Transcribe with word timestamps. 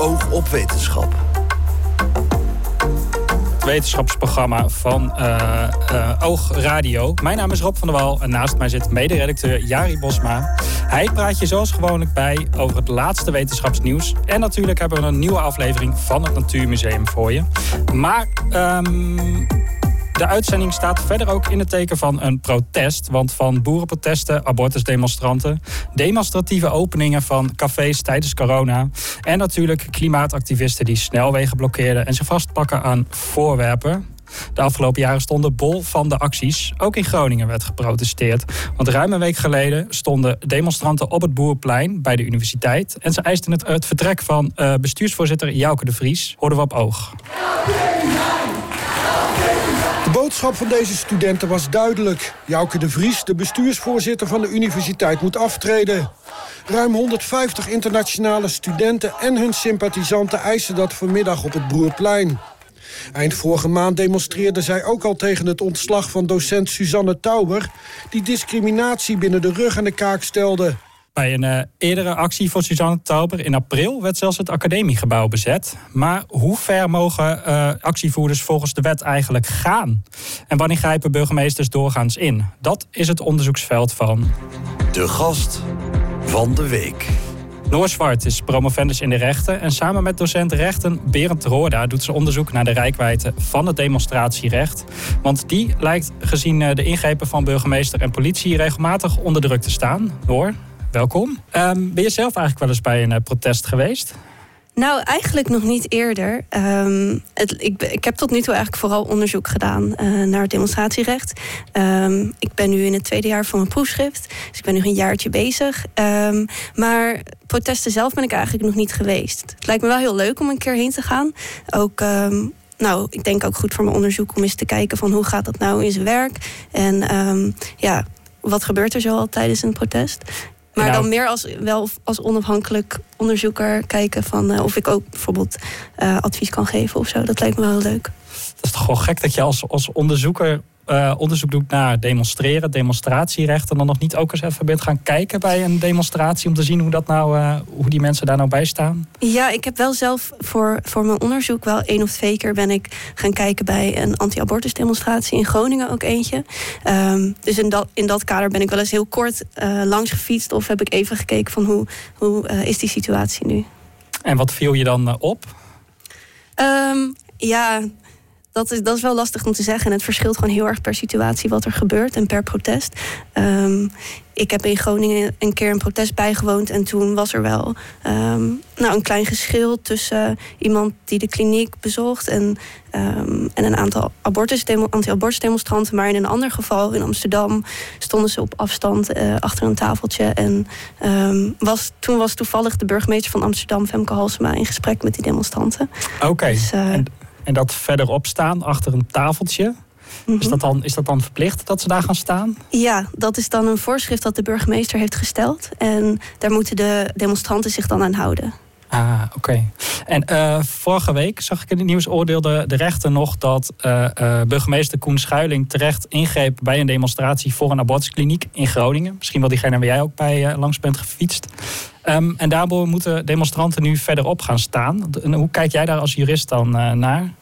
Oog 0.00 0.30
op 0.30 0.48
Wetenschap. 0.48 1.14
Het 3.54 3.64
wetenschapsprogramma 3.64 4.68
van 4.68 5.12
uh, 5.18 5.68
Oog 6.18 6.52
Radio. 6.52 7.14
Mijn 7.22 7.36
naam 7.36 7.50
is 7.50 7.60
Rob 7.60 7.76
van 7.76 7.88
der 7.88 7.96
Wal 7.96 8.20
en 8.20 8.30
naast 8.30 8.58
mij 8.58 8.68
zit 8.68 8.90
mederedacteur 8.90 9.64
Jari 9.64 9.98
Bosma. 9.98 10.54
Hij 10.86 11.08
praat 11.14 11.38
je 11.38 11.46
zoals 11.46 11.70
gewoonlijk 11.70 12.12
bij 12.12 12.46
over 12.56 12.76
het 12.76 12.88
laatste 12.88 13.30
wetenschapsnieuws. 13.30 14.14
En 14.24 14.40
natuurlijk 14.40 14.78
hebben 14.78 15.00
we 15.00 15.06
een 15.06 15.18
nieuwe 15.18 15.40
aflevering 15.40 15.98
van 15.98 16.24
het 16.24 16.34
Natuurmuseum 16.34 17.08
voor 17.08 17.32
je. 17.32 17.42
Maar 17.92 18.26
um, 18.50 19.46
de 20.18 20.26
uitzending 20.26 20.72
staat 20.72 21.00
verder 21.00 21.28
ook 21.28 21.48
in 21.48 21.58
het 21.58 21.70
teken 21.70 21.96
van 21.96 22.22
een 22.22 22.40
protest. 22.40 23.08
Want 23.10 23.32
van 23.32 23.62
boerenprotesten, 23.62 24.46
abortusdemonstranten, 24.46 25.60
demonstratieve 25.94 26.70
openingen 26.70 27.22
van 27.22 27.54
cafés 27.54 28.02
tijdens 28.02 28.34
corona. 28.34 28.88
En 29.20 29.38
natuurlijk 29.38 29.86
klimaatactivisten 29.90 30.84
die 30.84 30.96
snelwegen 30.96 31.56
blokkeerden 31.56 32.06
en 32.06 32.14
zich 32.14 32.26
vastpakken 32.26 32.82
aan 32.82 33.06
voorwerpen. 33.10 34.06
De 34.54 34.60
afgelopen 34.60 35.02
jaren 35.02 35.20
stonden 35.20 35.54
bol 35.54 35.82
van 35.82 36.08
de 36.08 36.16
acties. 36.16 36.72
Ook 36.76 36.96
in 36.96 37.04
Groningen 37.04 37.46
werd 37.46 37.64
geprotesteerd. 37.64 38.44
Want 38.76 38.88
ruim 38.88 39.12
een 39.12 39.20
week 39.20 39.36
geleden 39.36 39.86
stonden 39.88 40.38
demonstranten 40.46 41.10
op 41.10 41.22
het 41.22 41.34
Boerplein 41.34 42.02
bij 42.02 42.16
de 42.16 42.24
universiteit. 42.24 42.96
En 42.98 43.12
ze 43.12 43.20
eisten 43.20 43.52
het, 43.52 43.86
vertrek 43.86 44.22
van 44.22 44.52
uh, 44.56 44.74
bestuursvoorzitter 44.80 45.52
Jouke 45.52 45.84
de 45.84 45.92
Vries. 45.92 46.34
Hoorden 46.38 46.58
we 46.58 46.64
op 46.64 46.72
oog. 46.72 47.14
De 50.08 50.14
boodschap 50.14 50.54
van 50.54 50.68
deze 50.68 50.96
studenten 50.96 51.48
was 51.48 51.70
duidelijk. 51.70 52.34
Jouke 52.46 52.78
de 52.78 52.88
Vries, 52.88 53.24
de 53.24 53.34
bestuursvoorzitter 53.34 54.26
van 54.26 54.40
de 54.40 54.48
universiteit, 54.48 55.20
moet 55.20 55.36
aftreden. 55.36 56.10
Ruim 56.66 56.94
150 56.94 57.68
internationale 57.68 58.48
studenten 58.48 59.12
en 59.20 59.36
hun 59.36 59.52
sympathisanten 59.52 60.40
eisen 60.40 60.74
dat 60.74 60.94
vanmiddag 60.94 61.44
op 61.44 61.52
het 61.52 61.68
Broerplein. 61.68 62.38
Eind 63.12 63.34
vorige 63.34 63.68
maand 63.68 63.96
demonstreerden 63.96 64.62
zij 64.62 64.84
ook 64.84 65.04
al 65.04 65.14
tegen 65.14 65.46
het 65.46 65.60
ontslag 65.60 66.10
van 66.10 66.26
docent 66.26 66.70
Suzanne 66.70 67.20
Tauber... 67.20 67.70
die 68.10 68.22
discriminatie 68.22 69.16
binnen 69.16 69.42
de 69.42 69.52
rug 69.52 69.78
aan 69.78 69.84
de 69.84 69.92
kaak 69.92 70.22
stelde. 70.22 70.74
Bij 71.18 71.34
een 71.34 71.42
uh, 71.42 71.60
eerdere 71.78 72.14
actie 72.14 72.50
voor 72.50 72.62
Suzanne 72.62 73.02
Tauber 73.02 73.44
in 73.44 73.54
april 73.54 74.02
werd 74.02 74.16
zelfs 74.16 74.36
het 74.36 74.50
academiegebouw 74.50 75.28
bezet. 75.28 75.76
Maar 75.92 76.22
hoe 76.28 76.56
ver 76.56 76.90
mogen 76.90 77.42
uh, 77.46 77.70
actievoerders 77.80 78.42
volgens 78.42 78.72
de 78.72 78.80
wet 78.80 79.00
eigenlijk 79.00 79.46
gaan? 79.46 80.02
En 80.48 80.56
wanneer 80.56 80.76
grijpen 80.76 81.12
burgemeesters 81.12 81.68
doorgaans 81.68 82.16
in? 82.16 82.44
Dat 82.60 82.86
is 82.90 83.08
het 83.08 83.20
onderzoeksveld 83.20 83.92
van. 83.92 84.30
De 84.92 85.08
gast 85.08 85.62
van 86.24 86.54
de 86.54 86.68
week. 86.68 87.06
Noor 87.70 87.88
Zwart 87.88 88.24
is 88.24 88.40
promovendus 88.40 89.00
in 89.00 89.10
de 89.10 89.16
rechten 89.16 89.60
en 89.60 89.70
samen 89.70 90.02
met 90.02 90.18
docent 90.18 90.52
rechten 90.52 91.00
Berend 91.10 91.44
Roorda 91.44 91.86
doet 91.86 92.02
ze 92.02 92.12
onderzoek 92.12 92.52
naar 92.52 92.64
de 92.64 92.70
rijkwijde 92.70 93.32
van 93.36 93.66
het 93.66 93.76
demonstratierecht. 93.76 94.84
Want 95.22 95.48
die 95.48 95.74
lijkt 95.78 96.10
gezien 96.18 96.62
eh, 96.62 96.74
de 96.74 96.84
ingrepen 96.84 97.26
van 97.26 97.44
burgemeester 97.44 98.00
en 98.00 98.10
politie 98.10 98.56
regelmatig 98.56 99.16
onder 99.16 99.42
druk 99.42 99.60
te 99.60 99.70
staan. 99.70 100.10
Noor, 100.26 100.54
welkom. 100.90 101.38
Um, 101.56 101.94
ben 101.94 102.02
je 102.02 102.10
zelf 102.10 102.34
eigenlijk 102.34 102.58
wel 102.58 102.68
eens 102.68 102.80
bij 102.80 103.02
een 103.02 103.10
uh, 103.10 103.16
protest 103.24 103.66
geweest? 103.66 104.14
Nou, 104.74 105.02
eigenlijk 105.04 105.48
nog 105.48 105.62
niet 105.62 105.92
eerder. 105.92 106.44
Um, 106.56 107.22
het, 107.34 107.62
ik, 107.62 107.82
ik, 107.82 108.04
heb 108.04 108.14
tot 108.14 108.30
nu 108.30 108.40
toe 108.40 108.54
eigenlijk 108.54 108.76
vooral 108.76 109.02
onderzoek 109.02 109.48
gedaan 109.48 109.82
uh, 109.82 110.24
naar 110.24 110.40
het 110.40 110.50
demonstratierecht. 110.50 111.40
Um, 111.72 112.34
ik 112.38 112.54
ben 112.54 112.70
nu 112.70 112.84
in 112.84 112.92
het 112.92 113.04
tweede 113.04 113.28
jaar 113.28 113.44
van 113.44 113.58
mijn 113.58 113.70
proefschrift. 113.70 114.28
Dus 114.48 114.58
ik 114.58 114.64
ben 114.64 114.74
nu 114.74 114.80
een 114.80 114.92
jaartje 114.92 115.30
bezig. 115.30 115.84
Maar 116.74 117.20
protesten 117.46 117.90
zelf 117.90 118.14
ben 118.14 118.24
ik 118.24 118.32
eigenlijk 118.32 118.64
nog 118.64 118.74
niet 118.74 118.92
geweest. 118.92 119.40
Het 119.54 119.66
lijkt 119.66 119.82
me 119.82 119.88
wel 119.88 119.98
heel 119.98 120.14
leuk 120.14 120.40
om 120.40 120.48
een 120.48 120.58
keer 120.58 120.74
heen 120.74 120.90
te 120.90 121.02
gaan. 121.02 121.32
Ook 121.70 122.00
nou, 122.76 123.06
ik 123.10 123.24
denk 123.24 123.44
ook 123.44 123.56
goed 123.56 123.74
voor 123.74 123.84
mijn 123.84 123.96
onderzoek 123.96 124.36
om 124.36 124.42
eens 124.42 124.54
te 124.54 124.64
kijken 124.64 124.98
van 124.98 125.12
hoe 125.12 125.24
gaat 125.24 125.44
dat 125.44 125.58
nou 125.58 125.84
in 125.84 125.92
zijn 125.92 126.04
werk. 126.04 126.66
En 126.72 127.04
ja, 127.76 128.04
wat 128.40 128.64
gebeurt 128.64 128.94
er 128.94 129.00
zo 129.00 129.16
al 129.16 129.28
tijdens 129.28 129.62
een 129.62 129.72
protest? 129.72 130.24
Maar 130.78 130.90
nou, 130.90 131.00
dan 131.02 131.08
meer 131.08 131.26
als, 131.26 131.46
wel 131.60 131.88
als 132.04 132.20
onafhankelijk 132.20 132.98
onderzoeker 133.16 133.86
kijken 133.86 134.22
van 134.22 134.52
uh, 134.52 134.64
of 134.64 134.76
ik 134.76 134.88
ook 134.88 135.10
bijvoorbeeld 135.10 135.56
uh, 135.98 136.18
advies 136.18 136.50
kan 136.50 136.66
geven 136.66 137.00
of 137.00 137.08
zo. 137.08 137.22
Dat 137.22 137.40
lijkt 137.40 137.58
me 137.58 137.66
wel 137.66 137.78
leuk. 137.82 138.10
Dat 138.32 138.64
is 138.64 138.70
toch 138.70 138.80
gewoon 138.80 138.98
gek 138.98 139.20
dat 139.20 139.34
je 139.34 139.40
als, 139.40 139.68
als 139.68 139.92
onderzoeker 139.92 140.60
uh, 140.88 141.14
onderzoek 141.16 141.50
doet 141.50 141.70
naar 141.70 142.00
demonstreren, 142.00 142.70
demonstratierecht. 142.70 143.70
En 143.70 143.76
dan 143.76 143.86
nog 143.86 143.98
niet 143.98 144.16
ook 144.16 144.32
eens 144.32 144.42
even 144.42 144.66
bent 144.66 144.82
gaan 144.82 145.02
kijken 145.02 145.40
bij 145.40 145.64
een 145.64 145.78
demonstratie 145.78 146.48
om 146.48 146.54
te 146.54 146.62
zien 146.62 146.80
hoe, 146.80 146.90
dat 146.90 147.06
nou, 147.06 147.38
uh, 147.38 147.56
hoe 147.66 147.90
die 147.90 148.00
mensen 148.00 148.26
daar 148.26 148.36
nou 148.36 148.48
bij 148.48 148.64
staan? 148.64 149.08
Ja, 149.18 149.50
ik 149.50 149.64
heb 149.64 149.76
wel 149.76 149.94
zelf 149.94 150.32
voor, 150.38 150.78
voor 150.82 151.04
mijn 151.04 151.20
onderzoek 151.20 151.64
wel 151.64 151.80
één 151.80 152.02
of 152.02 152.10
twee 152.10 152.36
keer 152.36 152.54
ben 152.54 152.70
ik 152.70 153.12
gaan 153.14 153.32
kijken 153.32 153.64
bij 153.64 154.02
een 154.02 154.16
anti-abortus 154.16 154.72
demonstratie 154.72 155.38
in 155.38 155.44
Groningen 155.44 155.90
ook 155.90 156.02
eentje. 156.02 156.44
Um, 156.84 157.34
dus 157.40 157.58
in 157.58 157.68
dat, 157.68 157.88
in 157.94 158.06
dat 158.06 158.24
kader 158.24 158.48
ben 158.48 158.60
ik 158.60 158.70
wel 158.70 158.78
eens 158.78 158.90
heel 158.90 159.06
kort 159.06 159.44
uh, 159.62 159.82
langs 159.84 160.10
gefietst 160.10 160.52
of 160.52 160.66
heb 160.66 160.80
ik 160.80 160.92
even 160.92 161.16
gekeken 161.16 161.52
van 161.52 161.64
hoe, 161.64 161.86
hoe 162.14 162.48
is 162.64 162.78
die 162.78 162.88
situatie 162.88 163.46
nu. 163.46 163.64
En 164.22 164.36
wat 164.36 164.52
viel 164.52 164.72
je 164.72 164.84
dan 164.84 165.20
op? 165.20 165.44
Um, 166.60 167.14
ja, 167.36 167.80
dat 168.58 168.70
is, 168.70 168.82
dat 168.82 168.96
is 168.96 169.02
wel 169.02 169.14
lastig 169.14 169.44
om 169.44 169.52
te 169.52 169.62
zeggen. 169.62 169.86
En 169.86 169.92
het 169.92 170.02
verschilt 170.02 170.38
gewoon 170.38 170.54
heel 170.54 170.66
erg 170.66 170.80
per 170.80 170.94
situatie 170.94 171.50
wat 171.50 171.64
er 171.64 171.72
gebeurt 171.72 172.16
en 172.16 172.26
per 172.26 172.42
protest. 172.42 173.00
Um, 173.34 173.90
ik 174.34 174.50
heb 174.50 174.64
in 174.64 174.76
Groningen 174.76 175.36
een 175.38 175.52
keer 175.52 175.70
een 175.70 175.78
protest 175.78 176.14
bijgewoond. 176.14 176.70
En 176.70 176.84
toen 176.84 177.14
was 177.14 177.32
er 177.32 177.42
wel 177.42 177.74
um, 178.06 178.60
nou, 178.76 178.94
een 178.94 179.02
klein 179.02 179.26
geschil 179.26 179.80
tussen 179.82 180.38
iemand 180.58 180.92
die 181.04 181.18
de 181.18 181.28
kliniek 181.28 181.74
bezocht 181.80 182.28
en, 182.28 182.56
um, 182.94 183.50
en 183.54 183.64
een 183.64 183.76
aantal 183.76 184.12
anti-abortus-demonstranten. 184.90 185.96
Maar 185.96 186.08
in 186.08 186.14
een 186.14 186.26
ander 186.26 186.50
geval, 186.50 186.92
in 186.92 187.02
Amsterdam, 187.02 187.64
stonden 187.98 188.30
ze 188.30 188.40
op 188.40 188.52
afstand 188.56 189.16
uh, 189.16 189.36
achter 189.38 189.66
een 189.66 189.74
tafeltje. 189.74 190.24
En 190.24 190.66
was, 191.58 191.90
toen 191.98 192.18
was 192.18 192.34
toevallig 192.34 192.76
de 192.76 192.84
burgemeester 192.84 193.30
van 193.30 193.42
Amsterdam, 193.42 193.86
Femke 193.86 194.12
Halsema, 194.12 194.52
in 194.52 194.66
gesprek 194.66 195.02
met 195.02 195.14
die 195.14 195.22
demonstranten. 195.22 195.90
Oké. 196.16 196.26
Okay. 196.26 196.52
Dus, 196.52 196.72
uh, 196.72 196.92
en 196.92 197.04
dat 197.52 197.74
verderop 197.74 198.26
staan 198.26 198.62
achter 198.62 198.92
een 198.92 199.06
tafeltje. 199.06 199.74
is, 200.26 200.48
dat 200.48 200.60
dan, 200.60 200.84
is 200.84 200.94
dat 200.94 201.06
dan 201.06 201.20
verplicht 201.20 201.66
dat 201.66 201.80
ze 201.80 201.88
daar 201.88 202.02
gaan 202.02 202.14
staan? 202.14 202.56
Ja, 202.70 203.08
dat 203.12 203.36
is 203.36 203.48
dan 203.48 203.66
een 203.66 203.78
voorschrift 203.78 204.22
dat 204.22 204.36
de 204.36 204.42
burgemeester 204.42 204.98
heeft 204.98 205.14
gesteld. 205.14 205.68
En 205.78 206.20
daar 206.38 206.50
moeten 206.50 206.76
de 206.76 207.10
demonstranten 207.14 207.70
zich 207.70 207.86
dan 207.86 208.02
aan 208.02 208.14
houden. 208.14 208.54
Ah, 208.88 209.22
oké. 209.36 209.64
En 210.06 210.24
uh, 210.30 210.62
vorige 210.62 211.12
week 211.12 211.40
zag 211.40 211.62
ik 211.62 211.70
in 211.70 211.78
het 211.78 211.86
nieuws 211.86 212.08
oordeelde 212.08 212.64
de 212.66 212.76
rechter 212.76 213.10
nog 213.10 213.36
dat 213.36 213.72
uh, 213.86 214.08
uh, 214.20 214.40
burgemeester 214.42 214.98
Koen 214.98 215.18
Schuiling 215.18 215.68
terecht 215.68 216.06
ingreep 216.08 216.58
bij 216.62 216.80
een 216.80 216.86
demonstratie 216.86 217.54
voor 217.54 217.70
een 217.70 217.78
abortuskliniek 217.78 218.46
in 218.52 218.66
Groningen. 218.66 219.14
Misschien 219.18 219.40
wel 219.40 219.48
diegene 219.48 219.78
waar 219.78 219.86
jij 219.86 220.00
ook 220.00 220.14
bij 220.14 220.56
langs 220.56 220.80
bent 220.80 220.96
gefietst. 220.96 221.46
Um, 222.08 222.34
en 222.36 222.48
daardoor 222.48 222.88
moeten 222.88 223.26
demonstranten 223.26 223.82
nu 223.82 223.96
verderop 223.96 224.42
gaan 224.42 224.58
staan. 224.58 225.10
Hoe 225.22 225.50
kijk 225.50 225.72
jij 225.72 225.84
daar 225.84 225.98
als 225.98 226.14
jurist 226.14 226.48
dan 226.48 226.70
naar? 226.98 227.32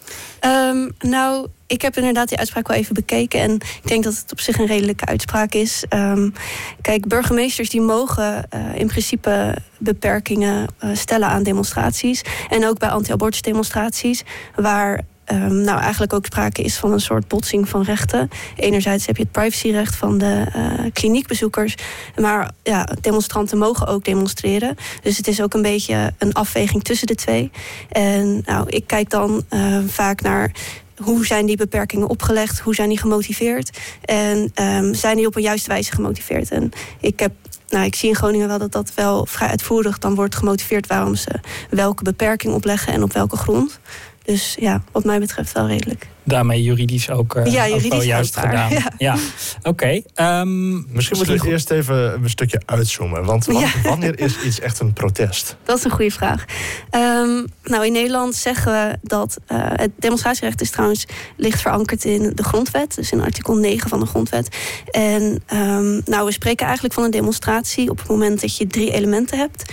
Um, 0.40 0.92
nou, 0.98 1.46
ik 1.66 1.82
heb 1.82 1.96
inderdaad 1.96 2.28
die 2.28 2.38
uitspraak 2.38 2.68
wel 2.68 2.76
even 2.76 2.94
bekeken. 2.94 3.40
En 3.40 3.54
ik 3.54 3.80
denk 3.88 4.04
dat 4.04 4.16
het 4.16 4.32
op 4.32 4.40
zich 4.40 4.58
een 4.58 4.66
redelijke 4.66 5.04
uitspraak 5.04 5.52
is. 5.52 5.84
Um, 5.88 6.32
kijk, 6.80 7.08
burgemeesters 7.08 7.68
die 7.68 7.80
mogen 7.80 8.46
uh, 8.54 8.74
in 8.74 8.86
principe 8.86 9.56
beperkingen 9.78 10.66
uh, 10.84 10.90
stellen 10.94 11.28
aan 11.28 11.42
demonstraties. 11.42 12.22
En 12.50 12.66
ook 12.66 12.78
bij 12.78 12.88
anti-abortus 12.88 13.42
demonstraties. 13.42 14.22
Waar 14.54 15.00
Um, 15.32 15.60
nou, 15.60 15.80
eigenlijk 15.80 16.12
ook 16.12 16.26
sprake 16.26 16.62
is 16.62 16.76
van 16.76 16.92
een 16.92 17.00
soort 17.00 17.28
botsing 17.28 17.68
van 17.68 17.82
rechten. 17.82 18.28
Enerzijds 18.56 19.06
heb 19.06 19.16
je 19.16 19.22
het 19.22 19.32
privacyrecht 19.32 19.96
van 19.96 20.18
de 20.18 20.46
uh, 20.56 20.90
kliniekbezoekers. 20.92 21.74
Maar 22.16 22.50
ja, 22.62 22.88
demonstranten 23.00 23.58
mogen 23.58 23.86
ook 23.86 24.04
demonstreren. 24.04 24.76
Dus 25.02 25.16
het 25.16 25.28
is 25.28 25.42
ook 25.42 25.54
een 25.54 25.62
beetje 25.62 26.12
een 26.18 26.32
afweging 26.32 26.82
tussen 26.82 27.06
de 27.06 27.14
twee. 27.14 27.50
En 27.88 28.42
nou, 28.44 28.68
ik 28.68 28.86
kijk 28.86 29.10
dan 29.10 29.44
uh, 29.50 29.78
vaak 29.86 30.20
naar 30.20 30.52
hoe 30.96 31.26
zijn 31.26 31.46
die 31.46 31.56
beperkingen 31.56 32.08
opgelegd? 32.08 32.58
Hoe 32.58 32.74
zijn 32.74 32.88
die 32.88 32.98
gemotiveerd? 32.98 33.78
En 34.04 34.52
um, 34.54 34.94
zijn 34.94 35.16
die 35.16 35.26
op 35.26 35.36
een 35.36 35.42
juiste 35.42 35.68
wijze 35.68 35.92
gemotiveerd? 35.92 36.50
En 36.50 36.70
ik 37.00 37.20
heb 37.20 37.32
nou, 37.68 37.84
ik 37.84 37.94
zie 37.94 38.08
in 38.08 38.14
Groningen 38.14 38.48
wel 38.48 38.58
dat 38.58 38.72
dat 38.72 38.94
wel 38.94 39.26
vrij 39.26 39.48
uitvoerig 39.48 39.98
dan 39.98 40.14
wordt 40.14 40.34
gemotiveerd 40.34 40.86
waarom 40.86 41.14
ze 41.14 41.40
welke 41.70 42.02
beperking 42.02 42.54
opleggen 42.54 42.92
en 42.92 43.02
op 43.02 43.12
welke 43.12 43.36
grond. 43.36 43.80
Dus 44.26 44.56
ja, 44.60 44.82
wat 44.92 45.04
mij 45.04 45.20
betreft 45.20 45.52
wel 45.52 45.66
redelijk. 45.66 46.06
Daarmee 46.22 46.62
juridisch 46.62 47.10
ook, 47.10 47.34
uh, 47.34 47.46
ja, 47.52 47.66
juridisch 47.66 47.84
ook 47.84 47.98
wel 47.98 48.06
juist 48.06 48.36
gedaan. 48.36 48.70
Ja, 48.70 48.92
ja. 48.98 49.16
oké. 49.62 50.02
Um, 50.14 50.86
misschien 50.92 51.16
moeten 51.16 51.38
we 51.38 51.48
eerst 51.48 51.70
even 51.70 52.22
een 52.22 52.30
stukje 52.30 52.62
uitzoomen. 52.64 53.24
Want 53.24 53.46
wanneer 53.82 54.18
is 54.18 54.40
iets 54.40 54.60
echt 54.60 54.80
een 54.80 54.92
protest? 54.92 55.56
Dat 55.64 55.78
is 55.78 55.84
een 55.84 55.90
goede 55.90 56.10
vraag. 56.10 56.44
Um, 56.90 57.46
nou, 57.62 57.86
in 57.86 57.92
Nederland 57.92 58.34
zeggen 58.34 58.72
we 58.72 58.98
dat 59.02 59.38
uh, 59.48 59.58
het 59.62 59.90
demonstratierecht 59.98 60.60
is 60.60 60.70
trouwens 60.70 61.06
ligt 61.36 61.60
verankerd 61.60 62.04
in 62.04 62.32
de 62.34 62.44
grondwet. 62.44 62.94
Dus 62.94 63.12
in 63.12 63.20
artikel 63.20 63.54
9 63.54 63.88
van 63.88 64.00
de 64.00 64.06
grondwet. 64.06 64.56
En 64.90 65.42
um, 65.52 66.00
nou, 66.04 66.24
we 66.24 66.32
spreken 66.32 66.64
eigenlijk 66.64 66.94
van 66.94 67.04
een 67.04 67.10
demonstratie 67.10 67.90
op 67.90 67.98
het 67.98 68.08
moment 68.08 68.40
dat 68.40 68.56
je 68.56 68.66
drie 68.66 68.92
elementen 68.92 69.38
hebt. 69.38 69.72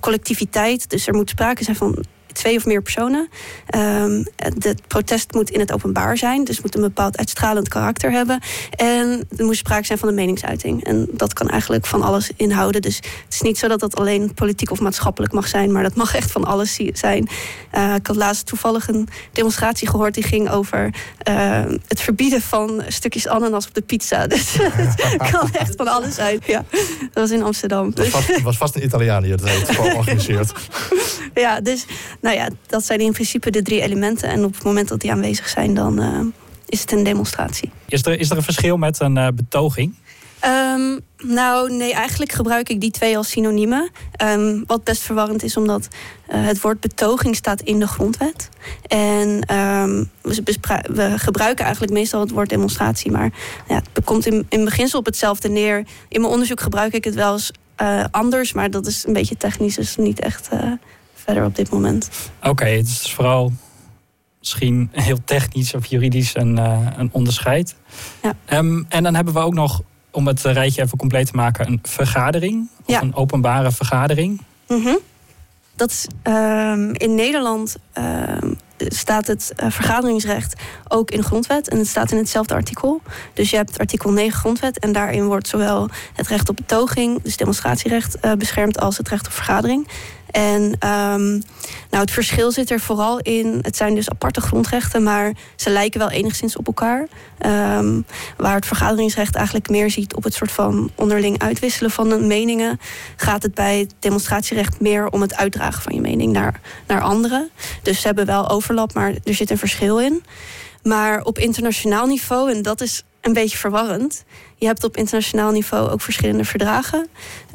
collectiviteit, 0.00 0.90
dus 0.90 1.06
er 1.06 1.14
moet 1.14 1.30
sprake 1.30 1.64
zijn 1.64 1.76
van 1.76 2.04
twee 2.38 2.56
of 2.56 2.66
meer 2.66 2.82
personen. 2.82 3.28
Um, 3.76 4.26
het 4.36 4.86
protest 4.86 5.32
moet 5.32 5.50
in 5.50 5.60
het 5.60 5.72
openbaar 5.72 6.16
zijn, 6.16 6.44
dus 6.44 6.60
moet 6.60 6.74
een 6.74 6.80
bepaald 6.80 7.18
uitstralend 7.18 7.68
karakter 7.68 8.10
hebben. 8.10 8.40
En 8.70 9.28
er 9.36 9.44
moet 9.44 9.56
sprake 9.56 9.86
zijn 9.86 9.98
van 9.98 10.08
een 10.08 10.14
meningsuiting. 10.14 10.84
En 10.84 11.08
dat 11.12 11.32
kan 11.32 11.48
eigenlijk 11.48 11.86
van 11.86 12.02
alles 12.02 12.30
inhouden. 12.36 12.82
Dus 12.82 12.96
het 12.96 13.34
is 13.34 13.40
niet 13.40 13.58
zo 13.58 13.68
dat 13.68 13.80
dat 13.80 13.96
alleen 13.96 14.34
politiek 14.34 14.70
of 14.70 14.80
maatschappelijk 14.80 15.32
mag 15.32 15.48
zijn, 15.48 15.72
maar 15.72 15.82
dat 15.82 15.94
mag 15.94 16.14
echt 16.14 16.30
van 16.30 16.44
alles 16.44 16.78
zijn. 16.92 17.28
Uh, 17.74 17.94
ik 17.94 18.06
had 18.06 18.16
laatst 18.16 18.46
toevallig 18.46 18.88
een 18.88 19.08
demonstratie 19.32 19.88
gehoord 19.88 20.14
die 20.14 20.22
ging 20.22 20.50
over 20.50 20.94
uh, 21.28 21.64
het 21.86 22.00
verbieden 22.00 22.40
van 22.40 22.82
stukjes 22.88 23.28
ananas 23.28 23.66
op 23.66 23.74
de 23.74 23.82
pizza. 23.82 24.26
Dus 24.38 24.56
het 24.58 25.30
kan 25.30 25.48
echt 25.52 25.74
van 25.76 25.88
alles 25.88 26.14
zijn. 26.14 26.40
Ja, 26.46 26.64
dat 27.00 27.08
was 27.12 27.30
in 27.30 27.42
Amsterdam. 27.42 27.86
Het 27.86 27.98
was, 27.98 28.24
vast, 28.24 28.42
was 28.42 28.56
vast 28.56 28.76
een 28.76 28.84
Italiaan 28.84 29.22
die 29.22 29.32
het 29.32 29.44
heeft 29.44 29.70
georganiseerd. 29.70 30.52
ja, 31.34 31.60
dus 31.60 31.86
nou 32.20 32.27
ja, 32.34 32.48
dat 32.66 32.84
zijn 32.84 33.00
in 33.00 33.12
principe 33.12 33.50
de 33.50 33.62
drie 33.62 33.80
elementen. 33.80 34.28
En 34.28 34.44
op 34.44 34.54
het 34.54 34.64
moment 34.64 34.88
dat 34.88 35.00
die 35.00 35.12
aanwezig 35.12 35.48
zijn, 35.48 35.74
dan 35.74 36.02
uh, 36.02 36.20
is 36.66 36.80
het 36.80 36.92
een 36.92 37.04
demonstratie. 37.04 37.70
Is 37.88 38.06
er, 38.06 38.20
is 38.20 38.30
er 38.30 38.36
een 38.36 38.42
verschil 38.42 38.76
met 38.76 39.00
een 39.00 39.16
uh, 39.16 39.28
betoging? 39.34 39.94
Um, 40.44 41.00
nou, 41.16 41.72
nee, 41.72 41.92
eigenlijk 41.92 42.32
gebruik 42.32 42.68
ik 42.68 42.80
die 42.80 42.90
twee 42.90 43.16
als 43.16 43.30
synoniemen. 43.30 43.90
Um, 44.22 44.64
wat 44.66 44.84
best 44.84 45.02
verwarrend 45.02 45.42
is, 45.42 45.56
omdat 45.56 45.88
uh, 46.28 46.46
het 46.46 46.60
woord 46.60 46.80
betoging 46.80 47.36
staat 47.36 47.60
in 47.60 47.78
de 47.78 47.86
grondwet. 47.86 48.48
En 48.86 49.56
um, 49.56 50.10
we, 50.22 50.58
we, 50.82 51.18
gebruiken 51.18 51.64
eigenlijk 51.64 51.92
meestal 51.94 52.20
het 52.20 52.30
woord 52.30 52.48
demonstratie. 52.48 53.10
Maar 53.10 53.32
ja, 53.68 53.82
het 53.92 54.04
komt 54.04 54.26
in, 54.26 54.46
in 54.48 54.64
beginsel 54.64 54.98
op 54.98 55.06
hetzelfde 55.06 55.48
neer. 55.48 55.78
In 56.08 56.20
mijn 56.20 56.32
onderzoek 56.32 56.60
gebruik 56.60 56.92
ik 56.92 57.04
het 57.04 57.14
wel 57.14 57.32
eens 57.32 57.52
uh, 57.82 58.04
anders, 58.10 58.52
maar 58.52 58.70
dat 58.70 58.86
is 58.86 59.06
een 59.06 59.12
beetje 59.12 59.36
technisch, 59.36 59.74
dus 59.74 59.96
niet 59.96 60.20
echt 60.20 60.48
uh, 60.52 60.72
verder 61.28 61.46
op 61.46 61.56
dit 61.56 61.70
moment. 61.70 62.10
Oké, 62.42 62.64
het 62.64 62.86
is 62.86 63.12
vooral 63.12 63.52
misschien 64.38 64.88
heel 64.92 65.18
technisch 65.24 65.74
of 65.74 65.86
juridisch 65.86 66.36
een, 66.36 66.58
uh, 66.58 66.86
een 66.96 67.08
onderscheid. 67.12 67.74
Ja. 68.22 68.58
Um, 68.58 68.86
en 68.88 69.02
dan 69.02 69.14
hebben 69.14 69.34
we 69.34 69.40
ook 69.40 69.54
nog, 69.54 69.82
om 70.10 70.26
het 70.26 70.42
rijtje 70.42 70.82
even 70.82 70.98
compleet 70.98 71.26
te 71.26 71.36
maken, 71.36 71.66
een 71.66 71.78
vergadering. 71.82 72.68
Of 72.84 72.94
ja. 72.94 73.02
een 73.02 73.14
openbare 73.14 73.72
vergadering. 73.72 74.40
Mm 74.68 74.82
-hmm. 74.82 74.98
Dat 75.76 75.90
is 75.90 76.06
um, 76.22 76.92
in 76.94 77.14
Nederland 77.14 77.76
um, 77.94 78.56
staat 78.78 79.26
het 79.26 79.52
uh, 79.56 79.70
vergaderingsrecht 79.70 80.60
ook 80.88 81.10
in 81.10 81.18
de 81.18 81.24
grondwet. 81.24 81.68
En 81.68 81.78
het 81.78 81.86
staat 81.86 82.10
in 82.10 82.18
hetzelfde 82.18 82.54
artikel. 82.54 83.02
Dus 83.34 83.50
je 83.50 83.56
hebt 83.56 83.78
artikel 83.78 84.10
9 84.10 84.38
grondwet. 84.38 84.78
En 84.78 84.92
daarin 84.92 85.26
wordt 85.26 85.48
zowel 85.48 85.88
het 86.14 86.26
recht 86.26 86.48
op 86.48 86.56
betoging, 86.56 87.22
dus 87.22 87.36
demonstratierecht, 87.36 88.16
uh, 88.24 88.32
beschermd 88.32 88.80
als 88.80 88.96
het 88.96 89.08
recht 89.08 89.26
op 89.26 89.32
vergadering. 89.32 89.88
En 90.30 90.62
um, 90.62 91.42
nou, 91.90 92.02
het 92.04 92.10
verschil 92.10 92.52
zit 92.52 92.70
er 92.70 92.80
vooral 92.80 93.18
in. 93.18 93.58
Het 93.62 93.76
zijn 93.76 93.94
dus 93.94 94.10
aparte 94.10 94.40
grondrechten, 94.40 95.02
maar 95.02 95.32
ze 95.56 95.70
lijken 95.70 96.00
wel 96.00 96.10
enigszins 96.10 96.56
op 96.56 96.66
elkaar. 96.66 97.08
Um, 97.46 98.06
waar 98.36 98.54
het 98.54 98.66
vergaderingsrecht 98.66 99.34
eigenlijk 99.34 99.68
meer 99.68 99.90
ziet 99.90 100.14
op 100.14 100.24
het 100.24 100.34
soort 100.34 100.52
van 100.52 100.90
onderling 100.94 101.38
uitwisselen 101.38 101.90
van 101.90 102.26
meningen, 102.26 102.80
gaat 103.16 103.42
het 103.42 103.54
bij 103.54 103.78
het 103.78 103.94
demonstratierecht 103.98 104.80
meer 104.80 105.08
om 105.08 105.20
het 105.20 105.36
uitdragen 105.36 105.82
van 105.82 105.94
je 105.94 106.00
mening 106.00 106.32
naar, 106.32 106.60
naar 106.86 107.00
anderen. 107.00 107.50
Dus 107.82 108.00
ze 108.00 108.06
hebben 108.06 108.26
wel 108.26 108.48
overlap, 108.48 108.94
maar 108.94 109.14
er 109.24 109.34
zit 109.34 109.50
een 109.50 109.58
verschil 109.58 110.00
in. 110.00 110.24
Maar 110.82 111.22
op 111.22 111.38
internationaal 111.38 112.06
niveau, 112.06 112.52
en 112.52 112.62
dat 112.62 112.80
is 112.80 113.02
een 113.20 113.32
beetje 113.32 113.58
verwarrend. 113.58 114.24
Je 114.56 114.66
hebt 114.66 114.84
op 114.84 114.96
internationaal 114.96 115.50
niveau 115.50 115.90
ook 115.90 116.00
verschillende 116.00 116.44
verdragen, 116.44 117.08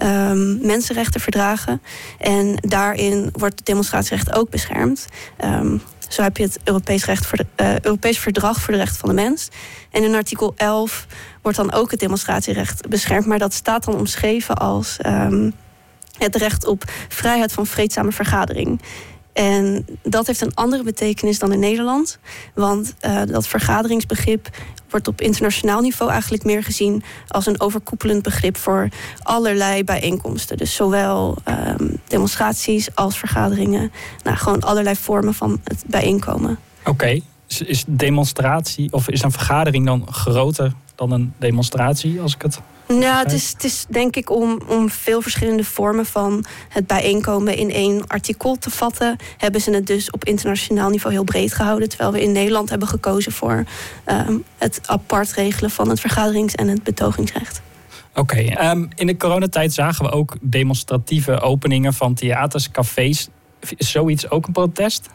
um, 0.04 0.60
mensenrechtenverdragen. 0.62 1.82
En 2.20 2.56
daarin 2.62 3.30
wordt 3.32 3.56
het 3.56 3.66
demonstratierecht 3.66 4.34
ook 4.34 4.50
beschermd. 4.50 5.06
Um, 5.44 5.82
zo 6.08 6.22
heb 6.22 6.38
je 6.38 6.44
het 6.44 6.60
Europees, 6.64 7.06
recht 7.06 7.26
voor 7.26 7.38
de, 7.38 7.46
uh, 7.64 7.80
Europees 7.80 8.20
Verdrag 8.20 8.62
voor 8.62 8.74
de 8.74 8.80
Rechten 8.80 9.00
van 9.00 9.10
de 9.10 9.16
Mens. 9.16 9.50
En 9.92 10.04
in 10.04 10.16
artikel 10.16 10.54
11 10.56 11.08
wordt 11.42 11.58
dan 11.58 11.72
ook 11.72 11.92
het 11.92 12.00
demonstratierecht 12.00 12.90
beschermd. 12.90 13.26
Maar 13.26 13.40
dat 13.40 13.54
staat 13.54 13.84
dan 13.84 13.96
omschreven 13.96 14.56
als 14.56 14.98
um, 15.06 15.54
het 16.18 16.36
recht 16.36 16.66
op 16.66 16.84
vrijheid 17.08 17.52
van 17.52 17.66
vreedzame 17.66 18.12
vergadering. 18.12 18.82
En 19.34 19.86
dat 20.02 20.28
heeft 20.28 20.42
een 20.42 20.56
andere 20.56 20.84
betekenis 20.84 21.40
dan 21.40 21.52
in 21.52 21.60
Nederland. 21.60 22.18
Want 22.54 22.94
uh, 23.06 23.22
dat 23.26 23.48
vergaderingsbegrip 23.48 24.50
wordt 24.90 25.08
op 25.08 25.22
internationaal 25.22 25.82
niveau 25.82 26.12
eigenlijk 26.12 26.44
meer 26.44 26.64
gezien 26.64 27.04
als 27.28 27.46
een 27.46 27.60
overkoepelend 27.60 28.24
begrip 28.24 28.58
voor 28.58 28.90
allerlei 29.22 29.84
bijeenkomsten. 29.84 30.58
Dus 30.58 30.76
zowel 30.76 31.38
um, 31.80 31.98
demonstraties 32.08 32.96
als 32.96 33.18
vergaderingen. 33.18 33.92
Nou, 34.24 34.38
gewoon 34.38 34.62
allerlei 34.62 34.96
vormen 34.96 35.34
van 35.34 35.62
het 35.64 35.84
bijeenkomen. 35.88 36.60
Oké, 36.86 37.20
is 37.48 37.84
demonstratie 37.88 38.92
of 38.92 39.10
is 39.10 39.22
een 39.22 39.32
vergadering 39.32 39.86
dan 39.86 40.08
groter 40.12 40.74
dan 40.96 41.12
een 41.12 41.34
demonstratie, 41.38 42.22
als 42.22 42.36
ik 42.36 42.42
het 42.42 42.62
ja, 42.88 43.20
het 43.20 43.32
is, 43.32 43.52
het 43.52 43.64
is 43.64 43.86
denk 43.90 44.16
ik 44.16 44.30
om, 44.30 44.62
om 44.68 44.90
veel 44.90 45.22
verschillende 45.22 45.64
vormen 45.64 46.06
van 46.06 46.46
het 46.70 46.88
bijeenkomen 46.88 47.58
in 47.58 47.72
één 47.72 48.08
artikel 48.08 48.56
te 48.56 48.70
vatten. 48.70 49.16
Hebben 49.38 49.62
ze 49.62 49.72
het 49.72 49.88
dus 49.88 50.12
op 50.12 50.26
internationaal 50.26 50.90
niveau 50.90 51.14
heel 51.14 51.24
breed 51.24 51.54
gehouden. 51.54 51.90
Terwijl 51.90 52.12
we 52.12 52.22
in 52.22 52.32
Nederland 52.32 52.70
hebben 52.70 52.88
gekozen 52.88 53.32
voor 53.32 53.64
um, 54.06 54.44
het 54.58 54.82
apart 54.86 55.32
regelen 55.32 55.70
van 55.70 55.90
het 55.90 56.00
vergaderings- 56.00 56.56
en 56.56 56.68
het 56.68 56.84
betogingsrecht. 56.84 57.62
Oké, 58.16 58.20
okay, 58.20 58.72
um, 58.72 58.88
in 58.96 59.08
de 59.08 59.18
coronatijd 59.18 59.74
zagen 59.74 60.06
we 60.06 60.12
ook 60.12 60.36
demonstratieve 60.42 61.40
openingen 61.40 61.94
van 61.94 62.14
theaters, 62.14 62.72
cafés. 62.72 63.28
Is 63.78 63.92
zoiets 63.92 64.30
ook 64.30 64.48
een 64.48 64.54
protest? 64.54 65.10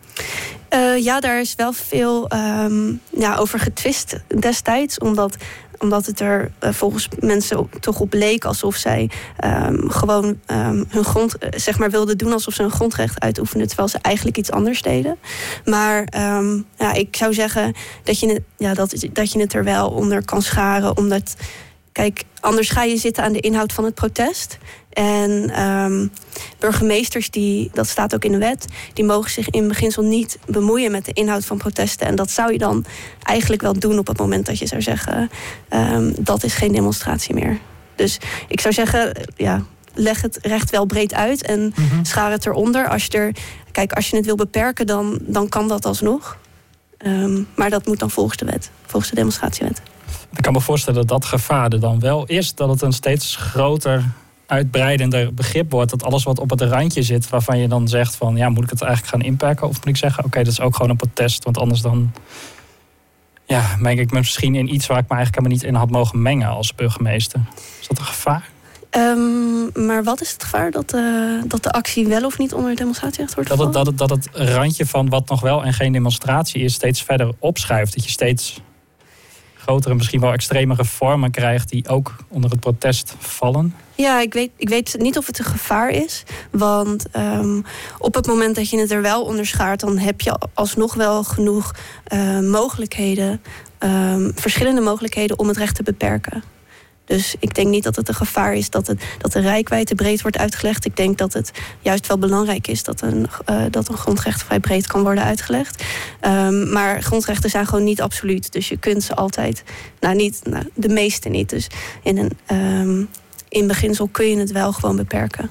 Uh, 0.75 1.05
ja, 1.05 1.21
daar 1.21 1.41
is 1.41 1.55
wel 1.55 1.73
veel 1.73 2.31
um, 2.33 3.01
ja, 3.11 3.37
over 3.37 3.59
getwist 3.59 4.17
destijds. 4.41 4.99
Omdat 4.99 5.37
omdat 5.81 6.07
het 6.07 6.21
er 6.21 6.51
uh, 6.65 6.73
volgens 6.73 7.09
mensen 7.19 7.71
toch 7.81 8.01
op 8.01 8.13
leek 8.13 8.45
alsof 8.45 8.77
zij 8.77 9.11
um, 9.45 9.91
gewoon 9.91 10.25
um, 10.25 10.85
hun 10.89 11.05
grond, 11.05 11.45
uh, 11.45 11.49
zeg 11.57 11.79
maar, 11.79 11.91
wilden 11.91 12.19
doen 12.19 12.33
alsof 12.33 12.55
ze 12.55 12.63
een 12.63 12.71
grondrecht 12.71 13.21
uitoefenden, 13.21 13.69
terwijl 13.69 13.89
ze 13.89 13.99
eigenlijk 14.03 14.37
iets 14.37 14.51
anders 14.51 14.83
deden. 14.83 15.19
Maar 15.65 16.09
ja, 16.77 16.93
ik 16.93 17.17
zou 17.17 17.35
zeggen 17.35 17.75
dat 18.03 18.21
je, 18.21 18.43
ja, 18.57 18.75
dat, 18.75 19.07
dat 19.13 19.33
je 19.33 19.41
het 19.41 19.55
er 19.55 19.65
wel 19.65 19.91
onder 19.91 20.25
kan 20.25 20.43
scharen, 20.43 20.97
omdat. 20.97 21.37
Kijk, 21.93 22.25
anders 22.41 22.71
ga 22.71 22.83
je 22.83 22.97
zitten 22.97 23.25
aan 23.25 23.33
de 23.33 23.41
inhoud 23.41 23.73
van 23.73 23.85
het 23.85 23.95
protest. 23.95 24.59
En 24.99 25.63
um, 25.63 26.13
burgemeesters, 26.59 27.31
die, 27.31 27.71
dat 27.73 27.89
staat 27.89 28.15
ook 28.15 28.25
in 28.25 28.33
de 28.33 28.39
wet, 28.39 28.67
die 28.93 29.05
mogen 29.05 29.31
zich 29.31 29.51
in 29.51 29.69
beginsel 29.69 30.03
niet 30.03 30.39
bemoeien 30.47 30.91
met 30.91 31.05
de 31.05 31.13
inhoud 31.13 31.45
van 31.45 31.59
protesten. 31.59 32.07
En 32.07 32.15
dat 32.15 32.31
zou 32.31 32.53
je 32.53 32.59
dan 32.59 32.85
eigenlijk 33.23 33.63
wel 33.63 33.73
doen 33.73 33.99
op 33.99 34.07
het 34.07 34.19
moment 34.19 34.47
dat 34.47 34.59
je 34.59 34.67
zou 34.67 34.83
zeggen: 34.83 35.31
um, 35.71 36.15
dat 36.19 36.45
is 36.45 36.55
geen 36.55 36.73
demonstratie 36.73 37.35
meer. 37.35 37.59
Dus 37.95 38.19
ik 38.49 38.61
zou 38.61 38.75
zeggen, 38.75 39.13
ja, 39.37 39.63
leg 39.95 40.23
het 40.23 40.39
recht 40.43 40.71
wel 40.71 40.85
breed 40.85 41.15
uit 41.15 41.43
en 41.43 41.61
mm 41.61 41.89
-hmm. 41.89 42.05
schaar 42.05 42.31
het 42.31 42.47
eronder. 42.47 42.89
Als 42.89 43.05
je 43.05 43.19
er, 43.19 43.33
kijk, 43.73 43.93
als 43.93 44.11
je 44.11 44.17
het 44.17 44.27
wil 44.27 44.37
beperken, 44.37 44.87
dan, 44.87 45.19
dan 45.23 45.49
kan 45.49 45.69
dat 45.69 45.85
alsnog. 45.85 46.37
Um, 47.07 47.49
maar 47.55 47.71
dat 47.71 47.87
moet 47.87 47.99
dan 47.99 48.11
volgens 48.11 48.39
de 48.39 48.45
wet, 48.45 48.71
volgens 48.87 49.11
de 49.11 49.17
demonstratiewet. 49.17 49.83
Ik 50.37 50.43
kan 50.43 50.53
me 50.53 50.61
voorstellen 50.61 51.07
dat 51.07 51.21
dat 51.21 51.25
gevaar 51.25 51.73
er 51.73 51.81
dan 51.81 52.01
wel 52.01 52.27
is, 52.27 52.55
dat 52.55 52.69
het 52.69 52.83
een 52.83 52.93
steeds 52.93 53.37
groter 53.37 54.05
uitbreidender 54.49 55.35
begrip 55.35 55.71
wordt. 55.71 55.91
Dat 55.91 56.05
alles 56.05 56.25
wat 56.25 56.39
op 56.39 56.51
het 56.51 56.61
randje 56.61 57.03
zit, 57.03 57.29
waarvan 57.29 57.59
je 57.59 57.69
dan 57.69 57.89
zegt 57.89 58.17
van 58.17 58.37
ja, 58.37 58.49
moet 58.49 58.65
ik 58.65 58.71
het 58.71 58.83
eigenlijk 58.83 59.13
gaan 59.13 59.23
inperken? 59.23 59.69
Of 59.69 59.77
moet 59.77 59.87
ik 59.87 59.97
zeggen, 59.97 60.19
oké, 60.19 60.27
okay, 60.27 60.45
dat 60.45 60.53
is 60.53 60.61
ook 60.61 60.77
gewoon 60.77 60.91
een 60.91 60.97
protest. 60.97 61.45
Want 61.45 61.59
anders 61.59 61.81
dan 61.81 62.13
ja, 63.47 63.77
meng 63.79 63.99
ik 63.99 64.11
me 64.11 64.19
misschien 64.19 64.55
in 64.55 64.75
iets 64.75 64.87
waar 64.87 64.99
ik 64.99 65.09
me 65.09 65.15
eigenlijk 65.17 65.45
helemaal 65.45 65.59
niet 65.59 65.75
in 65.75 65.81
had 65.81 65.91
mogen 65.91 66.23
mengen 66.23 66.49
als 66.49 66.75
burgemeester. 66.75 67.41
Is 67.81 67.87
dat 67.87 67.99
een 67.99 68.05
gevaar? 68.05 68.49
Um, 68.91 69.87
maar 69.87 70.05
wat 70.05 70.21
is 70.21 70.33
het 70.33 70.43
gevaar 70.43 70.71
dat, 70.71 70.95
uh, 70.95 71.43
dat 71.47 71.63
de 71.63 71.73
actie 71.73 72.07
wel 72.07 72.25
of 72.25 72.39
niet 72.39 72.55
onder 72.55 72.77
demonstratierecht 72.77 73.35
wordt 73.35 73.49
dat 73.49 73.59
het, 73.59 73.73
dat, 73.73 73.87
het, 73.87 73.99
dat 73.99 74.11
het 74.11 74.29
randje 74.33 74.87
van 74.87 75.09
wat 75.09 75.29
nog 75.29 75.41
wel 75.41 75.65
en 75.65 75.73
geen 75.73 75.93
demonstratie 75.93 76.63
is 76.63 76.75
steeds 76.75 77.03
verder 77.03 77.33
opschuift. 77.39 77.95
Dat 77.95 78.05
je 78.05 78.11
steeds 78.11 78.61
grotere, 79.55 79.95
misschien 79.95 80.21
wel 80.21 80.33
extremere 80.33 80.85
vormen 80.85 81.31
krijgt 81.31 81.69
die 81.69 81.89
ook 81.89 82.17
onder 82.29 82.51
het 82.51 82.61
protest 82.61 83.15
vallen? 83.19 83.75
Ja, 84.01 84.21
ik 84.21 84.33
weet, 84.33 84.51
ik 84.57 84.69
weet 84.69 84.95
niet 84.99 85.19
of 85.19 85.27
het 85.27 85.39
een 85.39 85.45
gevaar 85.45 85.91
is. 85.91 86.23
Want 86.51 87.05
um, 87.17 87.65
op 87.99 88.15
het 88.15 88.27
moment 88.27 88.57
dat 88.57 88.71
je 88.71 88.79
het 88.79 88.91
er 88.91 89.03
wel 89.03 89.25
onderschaart, 89.25 89.81
dan 89.81 89.99
heb 89.99 90.21
je 90.21 90.39
alsnog 90.55 90.95
wel 90.95 91.25
genoeg 91.25 91.75
uh, 92.13 92.39
mogelijkheden, 92.39 93.43
um, 93.79 94.33
verschillende 94.35 94.81
mogelijkheden 94.81 95.39
om 95.39 95.49
het 95.49 95.57
recht 95.57 95.75
te 95.75 95.83
beperken. 95.83 96.43
Dus 97.05 97.35
ik 97.39 97.55
denk 97.55 97.69
niet 97.69 97.83
dat 97.83 97.97
het 97.97 98.09
een 98.09 98.15
gevaar 98.15 98.55
is 98.55 98.71
dat, 98.71 98.87
het, 98.87 99.03
dat 99.19 99.33
de 99.33 99.41
rijkwijde 99.41 99.95
breed 99.95 100.23
wordt 100.23 100.39
uitgelegd. 100.39 100.85
Ik 100.85 100.97
denk 100.97 101.19
dat 101.19 101.33
het 101.33 101.51
juist 101.81 102.07
wel 102.07 102.19
belangrijk 102.19 102.67
is 102.67 102.83
dat 102.83 103.01
een, 103.01 103.27
uh, 103.51 103.63
dat 103.71 103.89
een 103.89 103.97
grondrecht 103.97 104.43
vrij 104.43 104.61
breed 104.61 104.87
kan 104.87 105.03
worden 105.03 105.25
uitgelegd. 105.25 105.85
Um, 106.23 106.73
maar 106.73 107.03
grondrechten 107.03 107.51
zijn 107.51 107.67
gewoon 107.67 107.85
niet 107.85 108.03
absoluut. 108.03 108.53
Dus 108.53 108.69
je 108.69 108.77
kunt 108.77 109.03
ze 109.03 109.15
altijd, 109.15 109.63
nou 110.01 110.15
niet, 110.15 110.41
nou, 110.45 110.65
de 110.75 110.89
meeste 110.89 111.29
niet. 111.29 111.51
Dus 111.51 111.67
in 112.03 112.19
een. 112.47 113.09
In 113.49 113.67
beginsel 113.67 114.09
kun 114.09 114.27
je 114.27 114.39
het 114.39 114.53
wel 114.53 114.73
gewoon 114.73 114.97
beperken. 114.97 115.51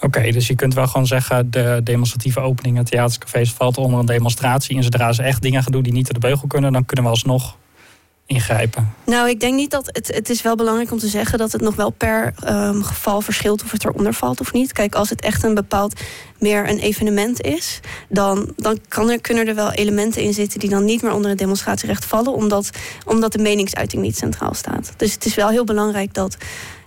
Oké, 0.00 0.30
dus 0.30 0.46
je 0.46 0.54
kunt 0.54 0.74
wel 0.74 0.86
gewoon 0.86 1.06
zeggen... 1.06 1.50
de 1.50 1.80
demonstratieve 1.84 2.40
openingen, 2.40 2.84
theatercafés... 2.84 3.52
valt 3.52 3.78
onder 3.78 3.98
een 3.98 4.06
demonstratie. 4.06 4.76
En 4.76 4.82
zodra 4.82 5.12
ze 5.12 5.22
echt 5.22 5.42
dingen 5.42 5.62
gaan 5.62 5.72
doen 5.72 5.82
die 5.82 5.92
niet 5.92 6.04
door 6.04 6.20
de 6.20 6.26
beugel 6.26 6.46
kunnen... 6.46 6.72
dan 6.72 6.84
kunnen 6.84 7.04
we 7.04 7.10
alsnog 7.10 7.56
ingrijpen? 8.26 8.94
Nou, 9.06 9.28
ik 9.28 9.40
denk 9.40 9.54
niet 9.54 9.70
dat 9.70 9.86
het. 9.86 10.14
Het 10.14 10.30
is 10.30 10.42
wel 10.42 10.56
belangrijk 10.56 10.92
om 10.92 10.98
te 10.98 11.08
zeggen 11.08 11.38
dat 11.38 11.52
het 11.52 11.60
nog 11.60 11.74
wel 11.74 11.90
per 11.90 12.34
um, 12.48 12.82
geval 12.82 13.20
verschilt 13.20 13.62
of 13.62 13.72
het 13.72 13.84
eronder 13.84 14.14
valt 14.14 14.40
of 14.40 14.52
niet. 14.52 14.72
Kijk, 14.72 14.94
als 14.94 15.10
het 15.10 15.20
echt 15.20 15.42
een 15.42 15.54
bepaald 15.54 16.00
meer 16.38 16.68
een 16.68 16.78
evenement 16.78 17.40
is, 17.40 17.80
dan, 18.08 18.52
dan 18.56 18.78
kan 18.88 19.10
er, 19.10 19.20
kunnen 19.20 19.48
er 19.48 19.54
wel 19.54 19.72
elementen 19.72 20.22
in 20.22 20.32
zitten 20.32 20.60
die 20.60 20.70
dan 20.70 20.84
niet 20.84 21.02
meer 21.02 21.12
onder 21.12 21.30
het 21.30 21.38
demonstratierecht 21.38 22.04
vallen, 22.04 22.32
omdat, 22.32 22.70
omdat 23.06 23.32
de 23.32 23.38
meningsuiting 23.38 24.02
niet 24.02 24.16
centraal 24.16 24.54
staat. 24.54 24.92
Dus 24.96 25.12
het 25.12 25.24
is 25.24 25.34
wel 25.34 25.48
heel 25.48 25.64
belangrijk 25.64 26.14
dat 26.14 26.36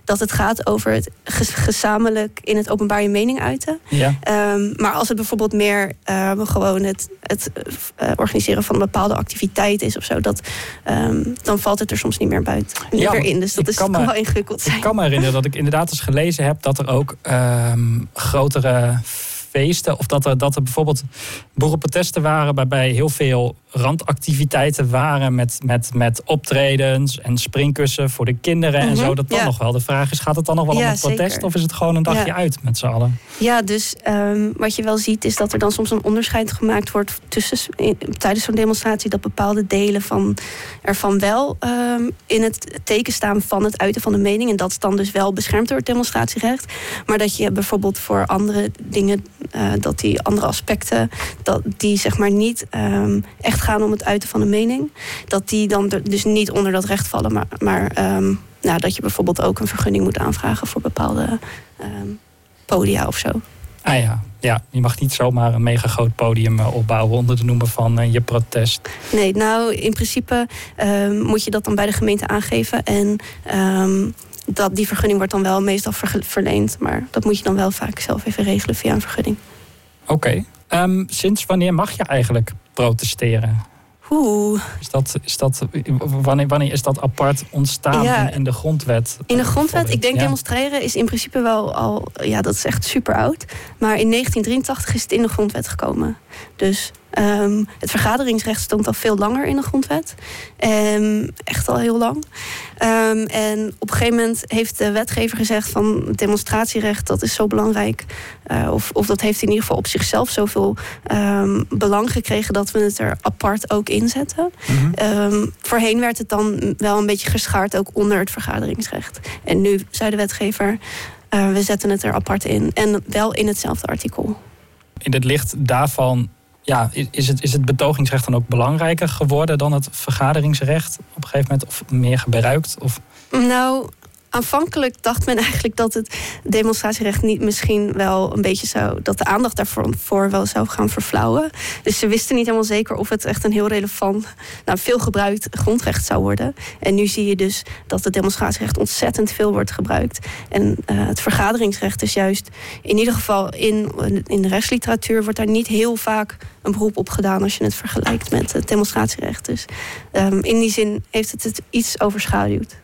dat 0.06 0.20
het 0.20 0.32
gaat 0.32 0.66
over 0.66 0.92
het 0.92 1.10
gezamenlijk 1.24 2.40
in 2.42 2.56
het 2.56 2.70
openbaar 2.70 3.02
je 3.02 3.08
mening 3.08 3.40
uiten. 3.40 3.78
Ja. 3.88 4.14
Um, 4.54 4.72
maar 4.76 4.92
als 4.92 5.08
het 5.08 5.16
bijvoorbeeld 5.16 5.52
meer 5.52 5.92
um, 6.10 6.46
gewoon 6.46 6.82
het, 6.82 7.08
het 7.22 7.50
uh, 8.02 8.10
organiseren 8.16 8.62
van 8.62 8.74
een 8.74 8.80
bepaalde 8.80 9.14
activiteit 9.14 9.82
is 9.82 9.96
of 9.96 10.04
zo, 10.04 10.20
dat, 10.20 10.40
um, 10.90 11.34
dan 11.42 11.58
valt 11.58 11.78
het 11.78 11.90
er 11.90 11.98
soms 11.98 12.18
niet 12.18 12.28
meer 12.28 12.42
buiten. 12.42 12.76
Niet 12.90 13.00
ja, 13.00 13.12
meer 13.12 13.24
in. 13.24 13.40
Dus 13.40 13.54
dat 13.54 13.68
is 13.68 13.76
kan 13.76 13.92
wel 13.92 14.14
ingewikkeld 14.14 14.60
zijn. 14.60 14.76
Ik 14.76 14.82
kan 14.82 14.94
me 14.94 15.02
herinneren 15.02 15.34
dat 15.34 15.44
ik 15.44 15.54
inderdaad 15.54 15.90
eens 15.90 16.00
gelezen 16.00 16.44
heb 16.44 16.62
dat 16.62 16.78
er 16.78 16.88
ook 16.88 17.16
grotere 18.12 18.98
feesten. 19.56 19.98
Of 19.98 20.06
dat 20.06 20.26
er, 20.26 20.38
dat 20.38 20.56
er 20.56 20.62
bijvoorbeeld 20.62 21.02
boerenprotesten 21.54 22.22
waren 22.22 22.54
waarbij 22.54 22.90
heel 22.90 23.08
veel 23.08 23.56
randactiviteiten 23.70 24.90
waren 24.90 25.34
met, 25.34 25.58
met, 25.64 25.90
met 25.94 26.22
optredens 26.24 27.20
en 27.20 27.38
springkussen 27.38 28.10
voor 28.10 28.24
de 28.24 28.36
kinderen 28.40 28.80
en 28.80 28.88
mhm, 28.88 28.96
zo. 28.96 29.14
Dat 29.14 29.28
dan 29.28 29.44
nog 29.44 29.58
wel. 29.58 29.72
De 29.72 29.80
vraag 29.80 30.10
is, 30.10 30.18
gaat 30.18 30.36
het 30.36 30.44
dan 30.44 30.56
nog 30.56 30.66
wel 30.66 30.76
om 30.76 30.82
een 30.82 30.98
protest 30.98 31.42
of 31.42 31.54
is 31.54 31.62
het 31.62 31.72
gewoon 31.72 31.96
een 31.96 32.02
dagje 32.02 32.34
uit 32.34 32.62
met 32.62 32.78
z'n 32.78 32.86
allen? 32.86 33.18
Ja, 33.38 33.62
dus 33.62 33.94
um, 34.08 34.52
wat 34.56 34.74
je 34.74 34.82
wel 34.82 34.98
ziet 34.98 35.24
is 35.24 35.36
dat 35.36 35.52
er 35.52 35.58
dan 35.58 35.72
soms 35.72 35.90
een 35.90 36.04
onderscheid 36.04 36.52
gemaakt 36.52 36.90
wordt 36.90 37.20
tussen 37.28 37.58
tijdens 38.18 38.44
zo'n 38.44 38.54
demonstratie 38.54 39.10
dat 39.10 39.20
bepaalde 39.20 39.66
delen 39.66 40.02
van 40.02 40.36
ervan 40.82 41.18
wel 41.18 41.56
um, 41.60 42.10
in 42.26 42.42
het 42.42 42.80
teken 42.84 43.12
staan 43.12 43.42
van 43.42 43.64
het 43.64 43.78
uiten 43.78 44.02
van 44.02 44.12
de 44.12 44.18
mening. 44.18 44.50
En 44.50 44.56
dat 44.56 44.70
is 44.70 44.78
dan 44.78 44.96
dus 44.96 45.10
wel 45.10 45.32
beschermd 45.32 45.68
door 45.68 45.76
het 45.76 45.86
demonstratierecht. 45.86 46.72
Maar 47.06 47.18
dat 47.18 47.36
je 47.36 47.52
bijvoorbeeld 47.52 47.98
voor 47.98 48.26
andere 48.26 48.70
dingen, 48.82 49.24
uh, 49.54 49.72
dat 49.80 49.98
die 49.98 50.20
andere 50.20 50.46
aspecten, 50.46 51.10
dat 51.42 51.62
die 51.76 51.98
zeg 51.98 52.18
maar 52.18 52.30
niet 52.30 52.66
um, 52.74 53.24
echt 53.40 53.60
gaan 53.60 53.82
om 53.82 53.90
het 53.90 54.04
uiten 54.04 54.28
van 54.28 54.40
een 54.40 54.48
mening, 54.48 54.90
dat 55.26 55.48
die 55.48 55.68
dan 55.68 55.88
dus 56.02 56.24
niet 56.24 56.50
onder 56.50 56.72
dat 56.72 56.84
recht 56.84 57.08
vallen, 57.08 57.32
maar, 57.32 57.46
maar 57.58 58.14
um, 58.16 58.40
nou, 58.62 58.78
dat 58.78 58.94
je 58.94 59.00
bijvoorbeeld 59.00 59.42
ook 59.42 59.58
een 59.58 59.66
vergunning 59.66 60.04
moet 60.04 60.18
aanvragen 60.18 60.66
voor 60.66 60.80
bepaalde 60.80 61.38
um, 61.80 62.18
podia 62.64 63.06
of 63.06 63.16
zo. 63.16 63.28
Ah 63.82 63.98
ja. 63.98 64.22
ja, 64.40 64.62
je 64.70 64.80
mag 64.80 65.00
niet 65.00 65.12
zomaar 65.12 65.54
een 65.54 65.62
mega 65.62 65.88
groot 65.88 66.14
podium 66.14 66.58
uh, 66.58 66.74
opbouwen 66.74 67.16
onder 67.16 67.36
de 67.36 67.44
noemer 67.44 67.66
van 67.66 68.00
uh, 68.00 68.12
je 68.12 68.20
protest. 68.20 68.88
Nee, 69.12 69.34
nou 69.34 69.74
in 69.74 69.92
principe 69.92 70.46
um, 70.82 71.22
moet 71.22 71.44
je 71.44 71.50
dat 71.50 71.64
dan 71.64 71.74
bij 71.74 71.86
de 71.86 71.92
gemeente 71.92 72.26
aangeven. 72.26 72.82
En 72.82 73.16
um, 73.54 74.14
dat, 74.46 74.76
die 74.76 74.86
vergunning 74.86 75.18
wordt 75.18 75.32
dan 75.32 75.42
wel 75.42 75.62
meestal 75.62 75.92
verleend. 76.20 76.76
Maar 76.78 77.06
dat 77.10 77.24
moet 77.24 77.38
je 77.38 77.44
dan 77.44 77.54
wel 77.54 77.70
vaak 77.70 77.98
zelf 77.98 78.26
even 78.26 78.44
regelen 78.44 78.74
via 78.74 78.92
een 78.92 79.00
vergunning. 79.00 79.36
Oké. 80.06 80.12
Okay. 80.12 80.82
Um, 80.82 81.06
sinds 81.08 81.46
wanneer 81.46 81.74
mag 81.74 81.90
je 81.90 82.02
eigenlijk 82.02 82.52
protesteren? 82.72 83.64
Oeh. 84.10 84.62
Is 84.80 84.90
dat, 84.90 85.14
is 85.24 85.36
dat, 85.36 85.66
wanneer, 85.98 86.46
wanneer 86.46 86.72
is 86.72 86.82
dat 86.82 87.00
apart 87.00 87.44
ontstaan 87.50 88.02
ja, 88.02 88.30
in, 88.30 88.44
de 88.44 88.52
grondwet? 88.52 89.18
In 89.26 89.36
de 89.36 89.44
grondwet, 89.44 89.90
ik 89.90 90.02
denk 90.02 90.14
ja. 90.14 90.20
demonstreren 90.20 90.82
is 90.82 90.96
in 90.96 91.04
principe 91.04 91.40
wel 91.40 91.74
al, 91.74 92.08
ja, 92.22 92.42
dat 92.42 92.54
is 92.54 92.64
echt 92.64 92.84
super 92.84 93.14
oud. 93.14 93.44
Maar 93.78 93.98
in 93.98 94.10
1983 94.10 94.94
is 94.94 95.02
het 95.02 95.12
in 95.12 95.22
de 95.22 95.28
grondwet 95.28 95.68
gekomen. 95.68 96.16
Dus 96.56 96.92
Um, 97.18 97.68
het 97.78 97.90
vergaderingsrecht 97.90 98.60
stond 98.60 98.86
al 98.86 98.92
veel 98.92 99.16
langer 99.16 99.46
in 99.46 99.56
de 99.56 99.62
grondwet. 99.62 100.14
Um, 100.64 101.30
echt 101.44 101.68
al 101.68 101.78
heel 101.78 101.98
lang. 101.98 102.24
Um, 102.82 103.26
en 103.26 103.74
op 103.78 103.90
een 103.90 103.96
gegeven 103.96 104.16
moment 104.16 104.42
heeft 104.46 104.78
de 104.78 104.90
wetgever 104.90 105.36
gezegd 105.36 105.70
van 105.70 106.04
het 106.06 106.18
demonstratierecht, 106.18 107.06
dat 107.06 107.22
is 107.22 107.34
zo 107.34 107.46
belangrijk. 107.46 108.04
Uh, 108.50 108.70
of, 108.72 108.90
of 108.92 109.06
dat 109.06 109.20
heeft 109.20 109.42
in 109.42 109.48
ieder 109.48 109.62
geval 109.62 109.78
op 109.78 109.86
zichzelf 109.86 110.30
zoveel 110.30 110.76
belang 111.68 112.12
gekregen 112.12 112.52
dat 112.54 112.70
we 112.70 112.78
het 112.78 112.98
er 112.98 113.16
apart 113.20 113.70
ook 113.70 113.88
inzetten. 113.88 114.50
Mm 114.66 114.92
-hmm. 114.94 115.52
voorheen 115.60 116.00
werd 116.00 116.18
het 116.18 116.28
dan 116.28 116.74
wel 116.76 116.98
een 116.98 117.06
beetje 117.06 117.30
geschaard 117.30 117.76
ook 117.76 117.88
onder 117.92 118.18
het 118.18 118.30
vergaderingsrecht. 118.30 119.20
En 119.44 119.60
nu 119.60 119.80
zei 119.90 120.10
de 120.10 120.16
wetgever, 120.16 120.78
uh, 121.30 121.52
we 121.52 121.62
zetten 121.62 121.90
het 121.90 122.02
er 122.02 122.12
apart 122.12 122.44
in. 122.44 122.70
En 122.74 123.04
wel 123.06 123.34
in 123.34 123.46
hetzelfde 123.46 123.86
artikel. 123.86 124.38
In 124.98 125.12
het 125.12 125.24
licht 125.24 125.54
daarvan 125.58 126.28
ja, 126.66 126.90
is 127.10 127.28
het, 127.28 127.42
is 127.42 127.52
het 127.52 127.64
betogingsrecht 127.64 128.24
dan 128.24 128.34
ook 128.34 128.48
belangrijker 128.48 129.08
geworden 129.08 129.58
dan 129.58 129.72
het 129.72 129.88
vergaderingsrecht 129.90 130.98
op 131.14 131.22
een 131.22 131.28
gegeven 131.28 131.50
moment? 131.50 131.68
Of 131.68 131.84
meer 131.90 132.18
gebruikt? 132.18 132.76
Of... 132.78 133.00
Nou, 133.30 133.88
aanvankelijk 134.36 135.02
dacht 135.02 135.26
men 135.26 135.36
eigenlijk 135.36 135.76
dat 135.76 135.94
het 135.94 136.16
demonstratierecht 136.42 137.22
niet 137.22 137.40
misschien 137.40 137.92
wel 137.92 138.32
een 138.32 138.42
beetje 138.42 138.66
zou. 138.66 139.02
dat 139.02 139.18
de 139.18 139.24
aandacht 139.24 139.56
daarvoor 139.56 139.94
voor 139.98 140.30
wel 140.30 140.46
zou 140.46 140.68
gaan 140.68 140.88
verflauwen. 140.88 141.50
Dus 141.82 141.98
ze 141.98 142.06
wisten 142.06 142.34
niet 142.34 142.44
helemaal 142.44 142.66
zeker 142.66 142.96
of 142.96 143.08
het 143.08 143.24
echt 143.24 143.44
een 143.44 143.52
heel 143.52 143.68
relevant, 143.68 144.26
nou, 144.64 144.78
veel 144.78 144.98
gebruikt 144.98 145.48
grondrecht 145.50 146.06
zou 146.06 146.22
worden. 146.22 146.54
En 146.80 146.94
nu 146.94 147.06
zie 147.06 147.26
je 147.26 147.36
dus 147.36 147.62
dat 147.86 148.04
het 148.04 148.12
demonstratierecht 148.12 148.78
ontzettend 148.78 149.32
veel 149.32 149.52
wordt 149.52 149.70
gebruikt. 149.70 150.18
En 150.48 150.62
uh, 150.62 151.06
het 151.06 151.20
vergaderingsrecht 151.20 152.02
is 152.02 152.12
juist 152.12 152.48
in 152.82 152.98
ieder 152.98 153.14
geval 153.14 153.54
in, 153.54 153.92
in 154.26 154.42
de 154.42 154.48
rechtsliteratuur 154.48 155.22
wordt 155.22 155.38
daar 155.38 155.46
niet 155.46 155.66
heel 155.66 155.96
vaak 155.96 156.36
een 156.62 156.72
beroep 156.72 156.96
op 156.96 157.08
gedaan 157.08 157.42
als 157.42 157.56
je 157.56 157.64
het 157.64 157.74
vergelijkt 157.74 158.30
met 158.30 158.52
het 158.52 158.68
demonstratierecht. 158.68 159.46
Dus 159.46 159.64
um, 160.12 160.42
in 160.42 160.60
die 160.60 160.70
zin 160.70 161.04
heeft 161.10 161.30
het 161.30 161.42
het 161.42 161.62
iets 161.70 162.00
overschaduwd. 162.00 162.76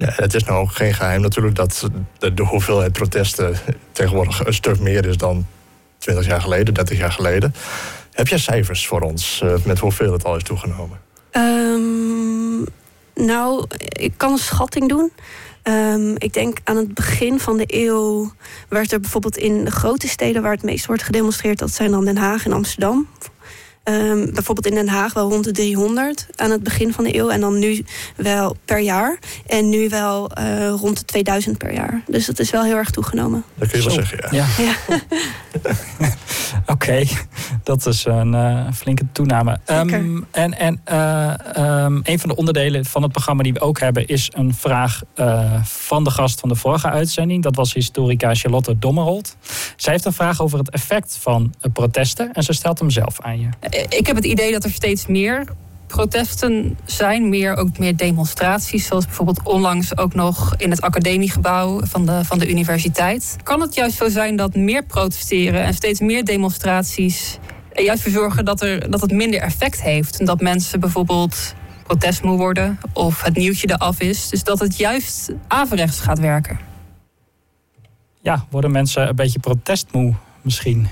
Ja, 0.00 0.12
het 0.16 0.34
is 0.34 0.44
nou 0.44 0.58
ook 0.58 0.72
geen 0.72 0.94
geheim 0.94 1.20
natuurlijk 1.20 1.54
dat 1.54 1.88
de, 2.18 2.42
hoeveelheid 2.42 2.92
protesten 2.92 3.56
tegenwoordig 3.92 4.46
een 4.46 4.54
stuk 4.54 4.78
meer 4.78 5.06
is 5.06 5.16
dan 5.16 5.46
20 5.98 6.26
jaar 6.26 6.40
geleden, 6.40 6.74
30 6.74 6.98
jaar 6.98 7.12
geleden. 7.12 7.54
Heb 8.12 8.28
jij 8.28 8.38
cijfers 8.38 8.86
voor 8.86 9.00
ons 9.00 9.40
uh, 9.44 9.54
met 9.64 9.78
hoeveel 9.78 10.12
het 10.12 10.24
al 10.24 10.36
is 10.36 10.42
toegenomen? 10.42 11.00
Um, 11.32 12.66
nou, 13.14 13.64
ik 13.88 14.12
kan 14.16 14.32
een 14.32 14.38
schatting 14.38 14.88
doen. 14.88 15.12
Um, 15.62 16.14
ik 16.18 16.32
denk 16.32 16.58
aan 16.64 16.76
het 16.76 16.94
begin 16.94 17.40
van 17.40 17.56
de 17.56 17.64
eeuw 17.66 18.32
werd 18.68 18.92
er 18.92 19.00
bijvoorbeeld 19.00 19.36
in 19.36 19.64
de 19.64 19.70
grote 19.70 20.08
steden 20.08 20.42
waar 20.42 20.52
het 20.52 20.62
meest 20.62 20.86
wordt 20.86 21.02
gedemonstreerd, 21.02 21.58
dat 21.58 21.70
zijn 21.70 21.90
dan 21.90 22.04
Den 22.04 22.16
Haag 22.16 22.44
en 22.44 22.52
Amsterdam. 22.52 23.08
Um, 23.84 24.34
bijvoorbeeld 24.34 24.66
in 24.66 24.74
Den 24.74 24.88
Haag 24.88 25.12
wel 25.12 25.30
rond 25.30 25.44
de 25.44 25.50
300 25.50 26.26
aan 26.36 26.50
het 26.50 26.62
begin 26.62 26.92
van 26.92 27.04
de 27.04 27.16
eeuw. 27.16 27.28
En 27.28 27.40
dan 27.40 27.58
nu 27.58 27.84
wel 28.16 28.56
per 28.64 28.78
jaar. 28.78 29.18
En 29.46 29.68
nu 29.68 29.88
wel 29.88 30.30
uh, 30.38 30.68
rond 30.68 30.98
de 30.98 31.04
2000 31.04 31.58
per 31.58 31.72
jaar. 31.72 32.02
Dus 32.06 32.26
dat 32.26 32.38
is 32.38 32.50
wel 32.50 32.64
heel 32.64 32.76
erg 32.76 32.90
toegenomen. 32.90 33.44
Dat 33.54 33.68
kun 33.68 33.78
je 33.78 33.84
wel 33.84 33.94
zeggen, 33.94 34.36
ja. 34.36 34.46
ja. 34.58 34.74
Oké, 36.60 36.72
okay. 36.72 37.08
dat 37.62 37.86
is 37.86 38.04
een 38.04 38.32
uh, 38.32 38.72
flinke 38.72 39.06
toename. 39.12 39.60
Um, 39.66 40.26
en 40.30 40.58
en 40.58 40.80
uh, 40.92 41.34
um, 41.84 42.00
een 42.02 42.18
van 42.18 42.28
de 42.28 42.36
onderdelen 42.36 42.84
van 42.84 43.02
het 43.02 43.12
programma 43.12 43.42
die 43.42 43.52
we 43.52 43.60
ook 43.60 43.80
hebben... 43.80 44.06
is 44.06 44.30
een 44.34 44.54
vraag 44.54 45.02
van 45.62 46.04
de 46.04 46.10
gast 46.10 46.40
van 46.40 46.48
de 46.48 46.54
vorige 46.54 46.90
uitzending. 46.90 47.42
Dat 47.42 47.56
was 47.56 47.74
historica 47.74 48.34
Charlotte 48.34 48.78
Dommerold. 48.78 49.36
Zij 49.76 49.92
heeft 49.92 50.04
een 50.04 50.12
vraag 50.12 50.42
over 50.42 50.58
het 50.58 50.70
effect 50.70 51.18
van 51.20 51.54
protesten. 51.72 52.32
En 52.32 52.42
ze 52.42 52.52
stelt 52.52 52.78
hem 52.78 52.90
zelf 52.90 53.20
aan 53.20 53.40
je. 53.40 53.48
Ik 53.70 54.06
heb 54.06 54.16
het 54.16 54.24
idee 54.24 54.52
dat 54.52 54.64
er 54.64 54.70
steeds 54.70 55.06
meer 55.06 55.44
protesten 55.86 56.78
zijn, 56.84 57.28
meer, 57.28 57.56
ook 57.56 57.78
meer 57.78 57.96
demonstraties, 57.96 58.86
zoals 58.86 59.04
bijvoorbeeld 59.04 59.42
onlangs 59.42 59.96
ook 59.96 60.14
nog 60.14 60.54
in 60.56 60.70
het 60.70 60.80
academiegebouw 60.80 61.80
van 61.84 62.06
de, 62.06 62.24
van 62.24 62.38
de 62.38 62.50
universiteit. 62.50 63.36
Kan 63.42 63.60
het 63.60 63.74
juist 63.74 63.96
zo 63.96 64.08
zijn 64.08 64.36
dat 64.36 64.54
meer 64.54 64.84
protesteren 64.84 65.62
en 65.62 65.74
steeds 65.74 66.00
meer 66.00 66.24
demonstraties 66.24 67.38
juist 67.72 68.02
voor 68.02 68.12
zorgen 68.12 68.44
dat, 68.44 68.62
er, 68.62 68.90
dat 68.90 69.00
het 69.00 69.12
minder 69.12 69.40
effect 69.40 69.82
heeft? 69.82 70.18
En 70.18 70.24
dat 70.24 70.40
mensen 70.40 70.80
bijvoorbeeld 70.80 71.54
protestmoe 71.82 72.36
worden 72.36 72.78
of 72.92 73.22
het 73.22 73.36
nieuwtje 73.36 73.70
eraf 73.70 74.00
is. 74.00 74.28
Dus 74.28 74.44
dat 74.44 74.60
het 74.60 74.76
juist 74.76 75.32
averechts 75.48 76.00
gaat 76.00 76.18
werken. 76.18 76.58
ja, 78.20 78.46
worden 78.50 78.70
mensen 78.70 79.08
een 79.08 79.16
beetje 79.16 79.38
protestmoe 79.38 80.14
misschien? 80.42 80.88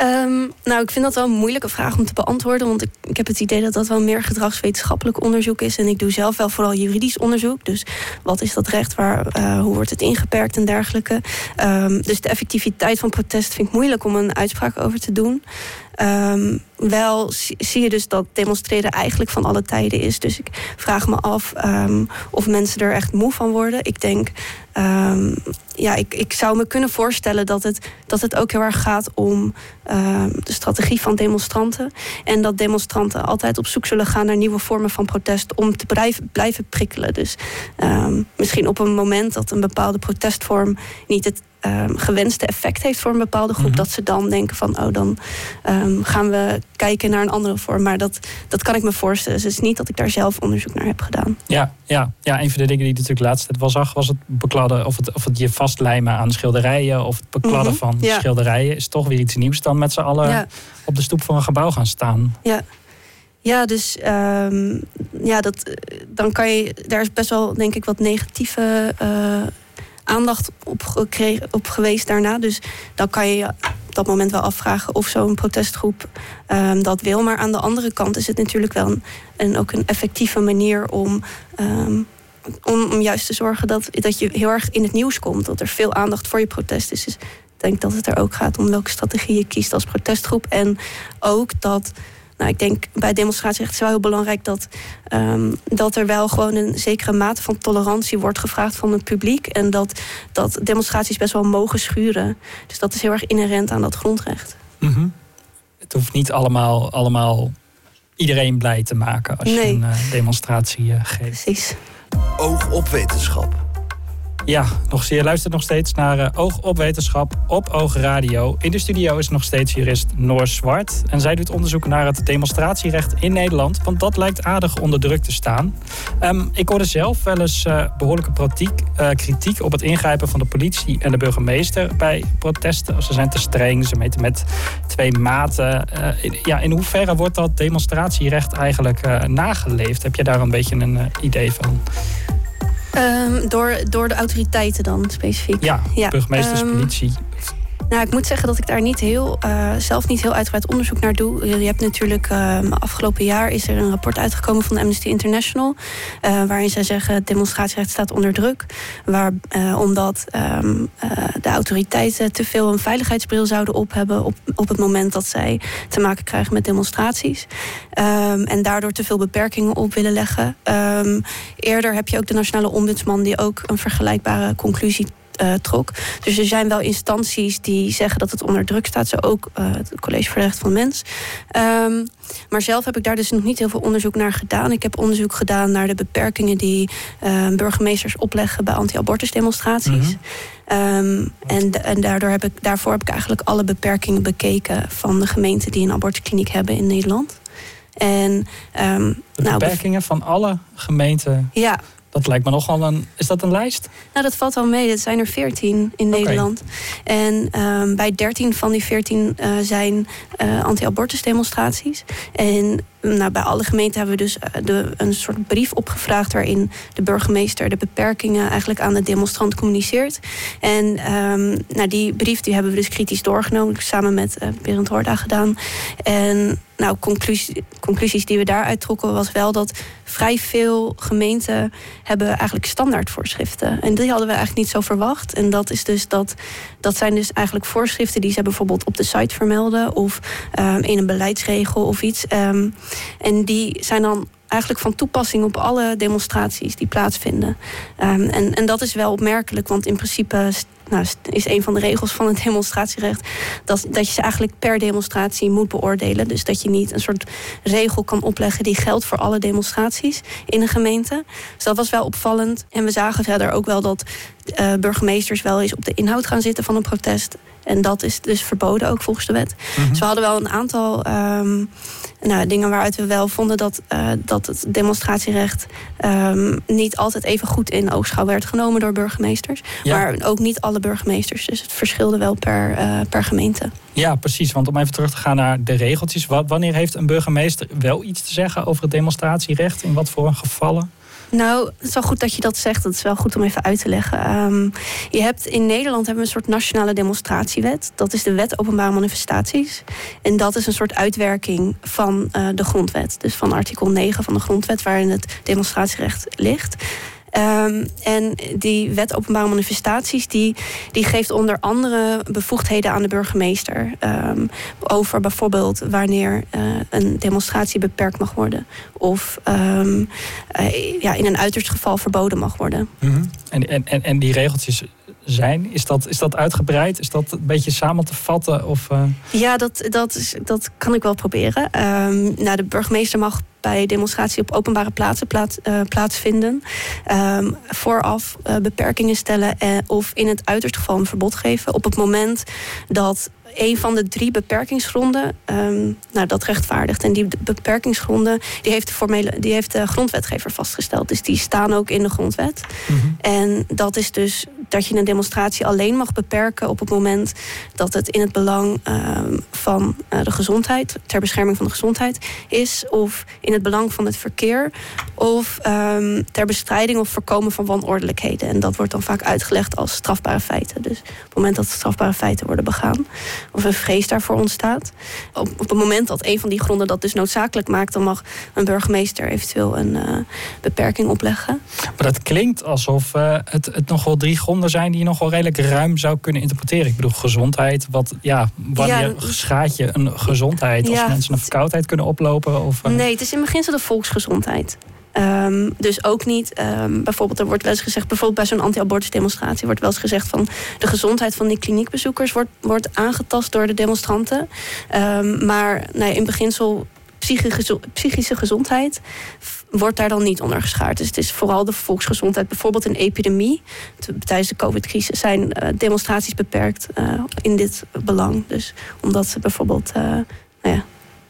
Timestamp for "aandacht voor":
85.94-86.40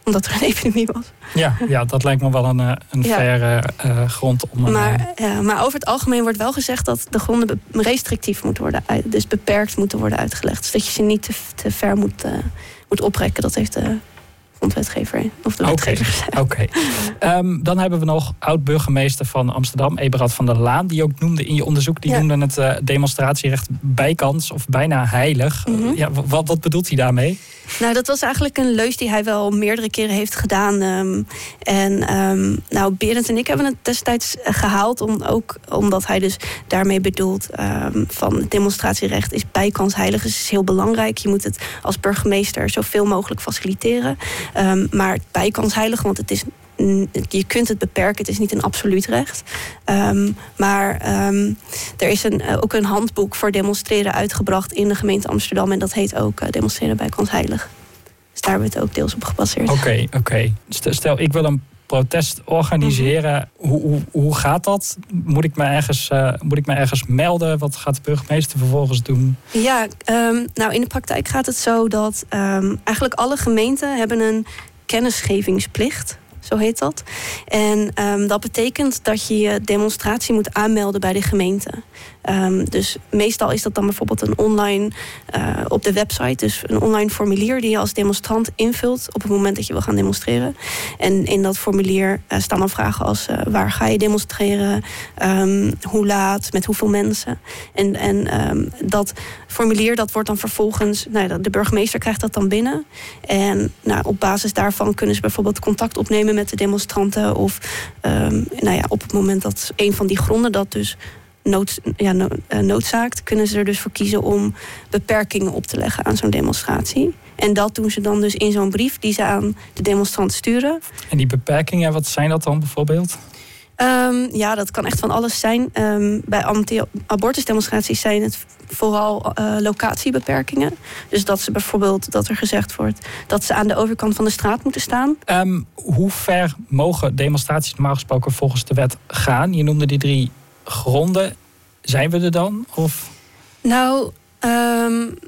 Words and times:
omdat 0.05 0.27
er 0.27 0.33
een 0.33 0.49
epidemie 0.49 0.87
was. 0.93 1.05
Ja, 1.35 1.57
ja 1.69 1.85
dat 1.85 2.05
lijkt 2.05 2.23
me 2.23 2.31
wel 2.31 2.45
een, 2.45 2.59
een 2.59 3.03
ja. 3.03 3.63
uh, 3.85 4.09
grond 4.09 4.45
om. 4.49 4.71
Maar, 4.71 5.13
ja, 5.15 5.43
maar 5.43 5.61
over 5.61 5.75
het 5.75 5.85
algemeen 5.85 6.23
wordt 6.23 6.39
wel 6.39 6.53
gezegd 6.53 6.85
dat 6.85 7.07
de 7.11 7.19
gronden 7.19 7.63
restrictief 7.73 8.45
moeten 8.45 8.63
worden, 8.63 8.85
dus 9.05 9.27
beperkt 9.27 9.77
moeten 9.77 9.99
worden 9.99 10.19
uitgelegd. 10.19 10.63
Dus 10.63 10.71
dat 10.71 10.87
je 10.87 10.93
ze 10.93 11.03
niet 11.03 11.23
te, 11.23 11.33
te 11.55 11.71
ver 11.71 11.97
moet, 11.97 12.25
uh, 12.25 12.33
moet 12.89 13.01
oprekken. 13.01 13.43
Dat 13.43 13.55
heeft 13.55 13.73
de 13.73 13.97
grondwetgever 14.61 15.25
of 15.45 15.57
de 15.57 15.65
wetgever. 15.65 16.25
Oké. 16.27 16.41
Okay. 16.41 16.69
Okay. 17.19 17.39
Um, 17.39 17.63
dan 17.63 17.79
hebben 17.79 17.99
we 17.99 18.05
nog 18.05 18.33
oud-burgemeester 18.39 19.27
van 19.27 19.51
Amsterdam, 19.51 19.99
Eberhard 19.99 20.33
van 20.33 20.47
der 20.47 20.59
Laan, 20.59 20.87
die 20.87 21.03
ook 21.03 21.21
noemde 21.21 21.45
in 21.45 21.55
je 21.55 21.65
onderzoek, 21.65 22.01
die 22.01 22.11
ja. 22.11 22.19
noemde 22.19 22.47
het 22.47 22.59
uh, 22.59 22.73
demonstratierecht 22.83 23.69
bijkans 23.81 24.51
of 24.51 24.67
bijna 24.67 25.07
heilig. 25.07 25.67
Mm 25.67 25.83
-hmm. 25.83 25.97
ja, 25.97 26.11
wat, 26.11 26.49
wat 26.49 26.61
bedoelt 26.61 26.89
hij 26.89 26.97
daarmee? 26.97 27.39
Nou, 27.79 27.95
dat 27.95 28.07
was 28.07 28.23
eigenlijk 28.23 28.59
een 28.59 28.75
leus 28.75 28.97
die 28.97 29.09
hij 29.09 29.25
wel 29.25 29.51
meerdere 29.51 29.91
keren 29.91 30.15
heeft 30.15 30.35
gedaan. 30.35 30.83
Um, 30.83 31.27
en 31.63 32.17
um, 32.17 32.59
nou, 32.71 32.93
Berend 32.93 33.29
en 33.29 33.37
ik 33.37 33.47
hebben 33.47 33.67
het 33.67 33.77
destijds 33.83 34.37
gehaald, 34.43 35.01
om, 35.01 35.23
ook 35.23 35.57
omdat 35.69 36.07
hij 36.07 36.19
dus 36.19 36.37
daarmee 36.67 37.01
bedoelt 37.01 37.49
um, 37.61 38.05
van 38.09 38.47
demonstratierecht 38.49 39.33
is 39.33 39.45
bijkans 39.53 39.95
heilig. 39.95 40.23
Dus 40.23 40.33
het 40.33 40.43
is 40.43 40.51
heel 40.51 40.65
belangrijk. 40.65 41.19
Je 41.19 41.29
moet 41.29 41.45
het 41.45 41.59
als 41.83 42.01
burgemeester 42.01 42.71
zoveel 42.71 43.05
mogelijk 43.05 43.41
faciliteren. 43.41 44.19
Um, 44.57 44.89
maar 44.91 45.19
bijkans 45.31 45.75
heilig, 45.75 46.03
want 46.03 46.17
het 46.17 46.31
is 46.31 46.45
je 47.29 47.45
kunt 47.47 47.69
het 47.69 47.79
beperken, 47.79 48.19
het 48.19 48.29
is 48.29 48.39
niet 48.39 48.53
een 48.53 48.63
absoluut 48.63 49.07
recht. 49.07 49.43
Um, 49.85 50.37
maar 50.57 50.93
um, 51.27 51.59
er 51.97 52.09
is 52.09 52.25
een, 52.25 52.43
ook 52.61 52.73
een 52.73 52.85
handboek 52.85 53.35
voor 53.35 53.51
demonstreren 53.51 54.13
uitgebracht 54.13 54.73
in 54.73 54.89
de 54.89 54.95
gemeente 54.95 55.29
Amsterdam. 55.29 55.73
En 55.73 55.79
dat 55.79 55.93
heet 55.93 56.17
ook 56.17 56.41
uh, 56.41 56.49
Demonstreren 56.49 56.97
bij 56.97 57.09
Kans 57.09 57.31
Heilig. 57.31 57.69
Dus 58.33 58.41
daar 58.41 58.51
hebben 58.51 58.71
we 58.71 58.79
het 58.79 58.85
ook 58.89 58.95
deels 58.95 59.15
op 59.15 59.25
gebaseerd. 59.25 59.71
Oké, 59.71 60.07
oké. 60.17 60.53
Stel, 60.69 61.21
ik 61.21 61.33
wil 61.33 61.45
een 61.45 61.63
protest 61.91 62.41
organiseren. 62.45 63.51
-hmm. 63.59 63.69
hoe, 63.69 63.81
hoe, 63.81 64.01
hoe, 64.11 64.35
gaat 64.35 64.65
dat? 64.65 64.97
Moet 65.13 65.45
ik, 65.45 65.57
me 65.57 65.65
ergens, 65.65 66.11
uh, 66.13 66.33
moet 66.43 66.59
ik 66.59 66.67
me 66.67 66.75
ergens 66.75 67.05
melden? 67.07 67.59
Wat 67.59 67.77
gaat 67.77 67.95
de 67.95 68.01
burgemeester 68.05 68.59
vervolgens 68.59 69.03
doen? 69.03 69.37
Ja, 69.51 69.87
um, 70.11 70.47
nou 70.55 70.75
in 70.75 70.81
de 70.81 70.87
praktijk 70.87 71.29
gaat 71.29 71.47
het 71.47 71.57
zo 71.57 71.89
dat 71.89 72.25
eigenlijk 72.85 73.15
alle 73.15 73.37
gemeenten 73.37 73.97
hebben 73.97 74.21
een 74.21 74.47
kennisgevingsplicht 74.87 76.19
zo 76.51 76.57
heet 76.57 76.79
dat. 76.79 77.03
En 77.49 77.91
um, 78.05 78.27
dat 78.27 78.41
betekent 78.41 79.05
dat 79.05 79.27
je 79.27 79.39
je 79.39 79.61
demonstratie 79.61 80.35
moet 80.35 80.55
aanmelden 80.55 81.01
bij 81.01 81.13
de 81.13 81.23
gemeente. 81.23 81.71
Um, 82.31 82.65
dus 82.65 82.97
meestal 83.11 83.51
is 83.51 83.63
dat 83.63 83.75
dan 83.75 83.85
bijvoorbeeld 83.85 84.23
een 84.23 84.39
online 84.39 84.91
uh, 85.37 85.65
op 85.69 85.83
de 85.83 85.93
website, 85.93 86.45
dus 86.45 86.63
een 86.67 86.81
online 86.81 87.11
formulier 87.11 87.61
die 87.61 87.71
je 87.71 87.79
als 87.79 87.93
demonstrant 87.93 88.51
invult 88.55 89.07
op 89.15 89.23
het 89.23 89.31
moment 89.31 89.57
dat 89.57 89.67
je 89.67 89.73
wil 89.73 89.83
gaan 89.83 89.95
demonstreren. 89.95 90.57
En 90.99 91.25
in 91.25 91.43
dat 91.43 91.59
formulier 91.59 92.21
uh, 92.29 92.39
staan 92.39 92.59
dan 92.59 92.69
vragen 92.69 93.07
als 93.07 93.29
uh, 93.29 93.37
waar 93.49 93.71
ga 93.71 93.87
je 93.87 93.99
demonstreren, 93.99 94.83
um, 95.23 95.73
hoe 95.83 96.07
laat, 96.07 96.53
met 96.53 96.65
hoeveel 96.65 96.89
mensen. 96.89 97.41
En, 97.75 97.97
en 97.97 98.29
dat 98.83 99.13
formulier 99.47 99.97
dat 99.97 100.13
wordt 100.13 100.29
dan 100.29 100.39
vervolgens, 100.39 101.07
nou, 101.11 101.41
de 101.41 101.51
burgemeester 101.51 101.99
krijgt 101.99 102.21
dat 102.21 102.33
dan 102.33 102.49
binnen. 102.49 102.85
En 103.27 103.73
nou, 103.81 104.01
op 104.05 104.21
basis 104.21 104.53
daarvan 104.53 104.95
kunnen 104.95 105.15
ze 105.15 105.21
bijvoorbeeld 105.21 105.59
contact 105.59 105.97
opnemen 105.97 106.35
met 106.35 106.40
de 106.49 106.57
demonstranten. 106.57 107.37
Of 107.37 107.59
nou 108.61 108.77
ja, 108.77 108.85
op 108.89 109.03
het 109.03 109.13
moment 109.13 109.43
dat 109.43 109.73
een 109.77 109.93
van 109.93 110.07
die 110.07 110.19
gronden 110.19 110.53
dat 110.53 110.73
dus 110.73 110.97
nood, 111.43 111.81
ja, 111.97 112.15
uh, 112.15 112.59
noodzaakt, 112.59 113.23
kunnen 113.23 113.47
ze 113.47 113.59
er 113.59 113.65
dus 113.65 113.81
voor 113.81 113.91
kiezen 113.91 114.23
om 114.23 114.55
beperkingen 114.91 115.53
op 115.53 115.67
te 115.67 115.77
leggen 115.77 116.05
aan 116.05 116.17
zo'n 116.17 116.31
demonstratie. 116.31 117.15
En 117.35 117.53
dat 117.53 117.75
doen 117.75 117.91
ze 117.91 118.01
dan 118.01 118.21
dus 118.21 118.35
in 118.35 118.53
zo'n 118.53 118.71
brief 118.71 118.99
die 118.99 119.13
ze 119.13 119.23
aan 119.23 119.57
de 119.73 119.83
demonstrant 119.83 120.33
sturen. 120.33 120.81
En 121.11 121.17
die 121.17 121.27
beperkingen, 121.27 121.93
wat 121.93 122.07
zijn 122.07 122.29
dat 122.29 122.43
dan 122.43 122.59
bijvoorbeeld? 122.59 123.19
Um, 123.83 124.29
ja, 124.33 124.55
dat 124.55 124.71
kan 124.71 124.87
echt 124.87 124.99
van 124.99 125.11
alles 125.11 125.41
zijn. 125.41 125.71
Um, 125.75 126.23
bij 126.25 126.45
anti-abortusdemonstraties 126.45 128.01
zijn 128.01 128.23
het 128.23 128.39
vooral 128.67 129.33
uh, 129.39 129.57
locatiebeperkingen. 129.59 130.77
Dus 131.09 131.25
dat 131.25 131.41
ze 131.41 131.51
bijvoorbeeld 131.51 132.11
dat 132.11 132.29
er 132.29 132.37
gezegd 132.37 132.77
wordt 132.77 133.07
dat 133.27 133.45
ze 133.45 133.55
aan 133.55 133.69
de 133.69 133.77
overkant 133.77 134.15
van 134.15 134.25
de 134.25 134.31
straat 134.31 134.63
moeten 134.63 134.81
staan. 134.81 135.17
Um, 135.27 135.67
hoe 135.75 136.11
ver 136.11 136.55
mogen 136.69 137.17
demonstraties 137.17 137.73
normaal 137.73 137.95
gesproken 137.95 138.33
volgens 138.33 138.65
de 138.65 138.75
wet 138.75 138.97
gaan? 139.07 139.53
Je 139.53 139.63
noemde 139.63 139.87
die 139.87 139.99
drie 139.99 140.31
gronden. 140.65 141.37
Zijn 141.81 142.11
we 142.11 142.21
er 142.21 142.31
dan? 142.31 142.67
Of? 142.75 143.11
Nou, 143.61 144.11
um, 144.41 145.19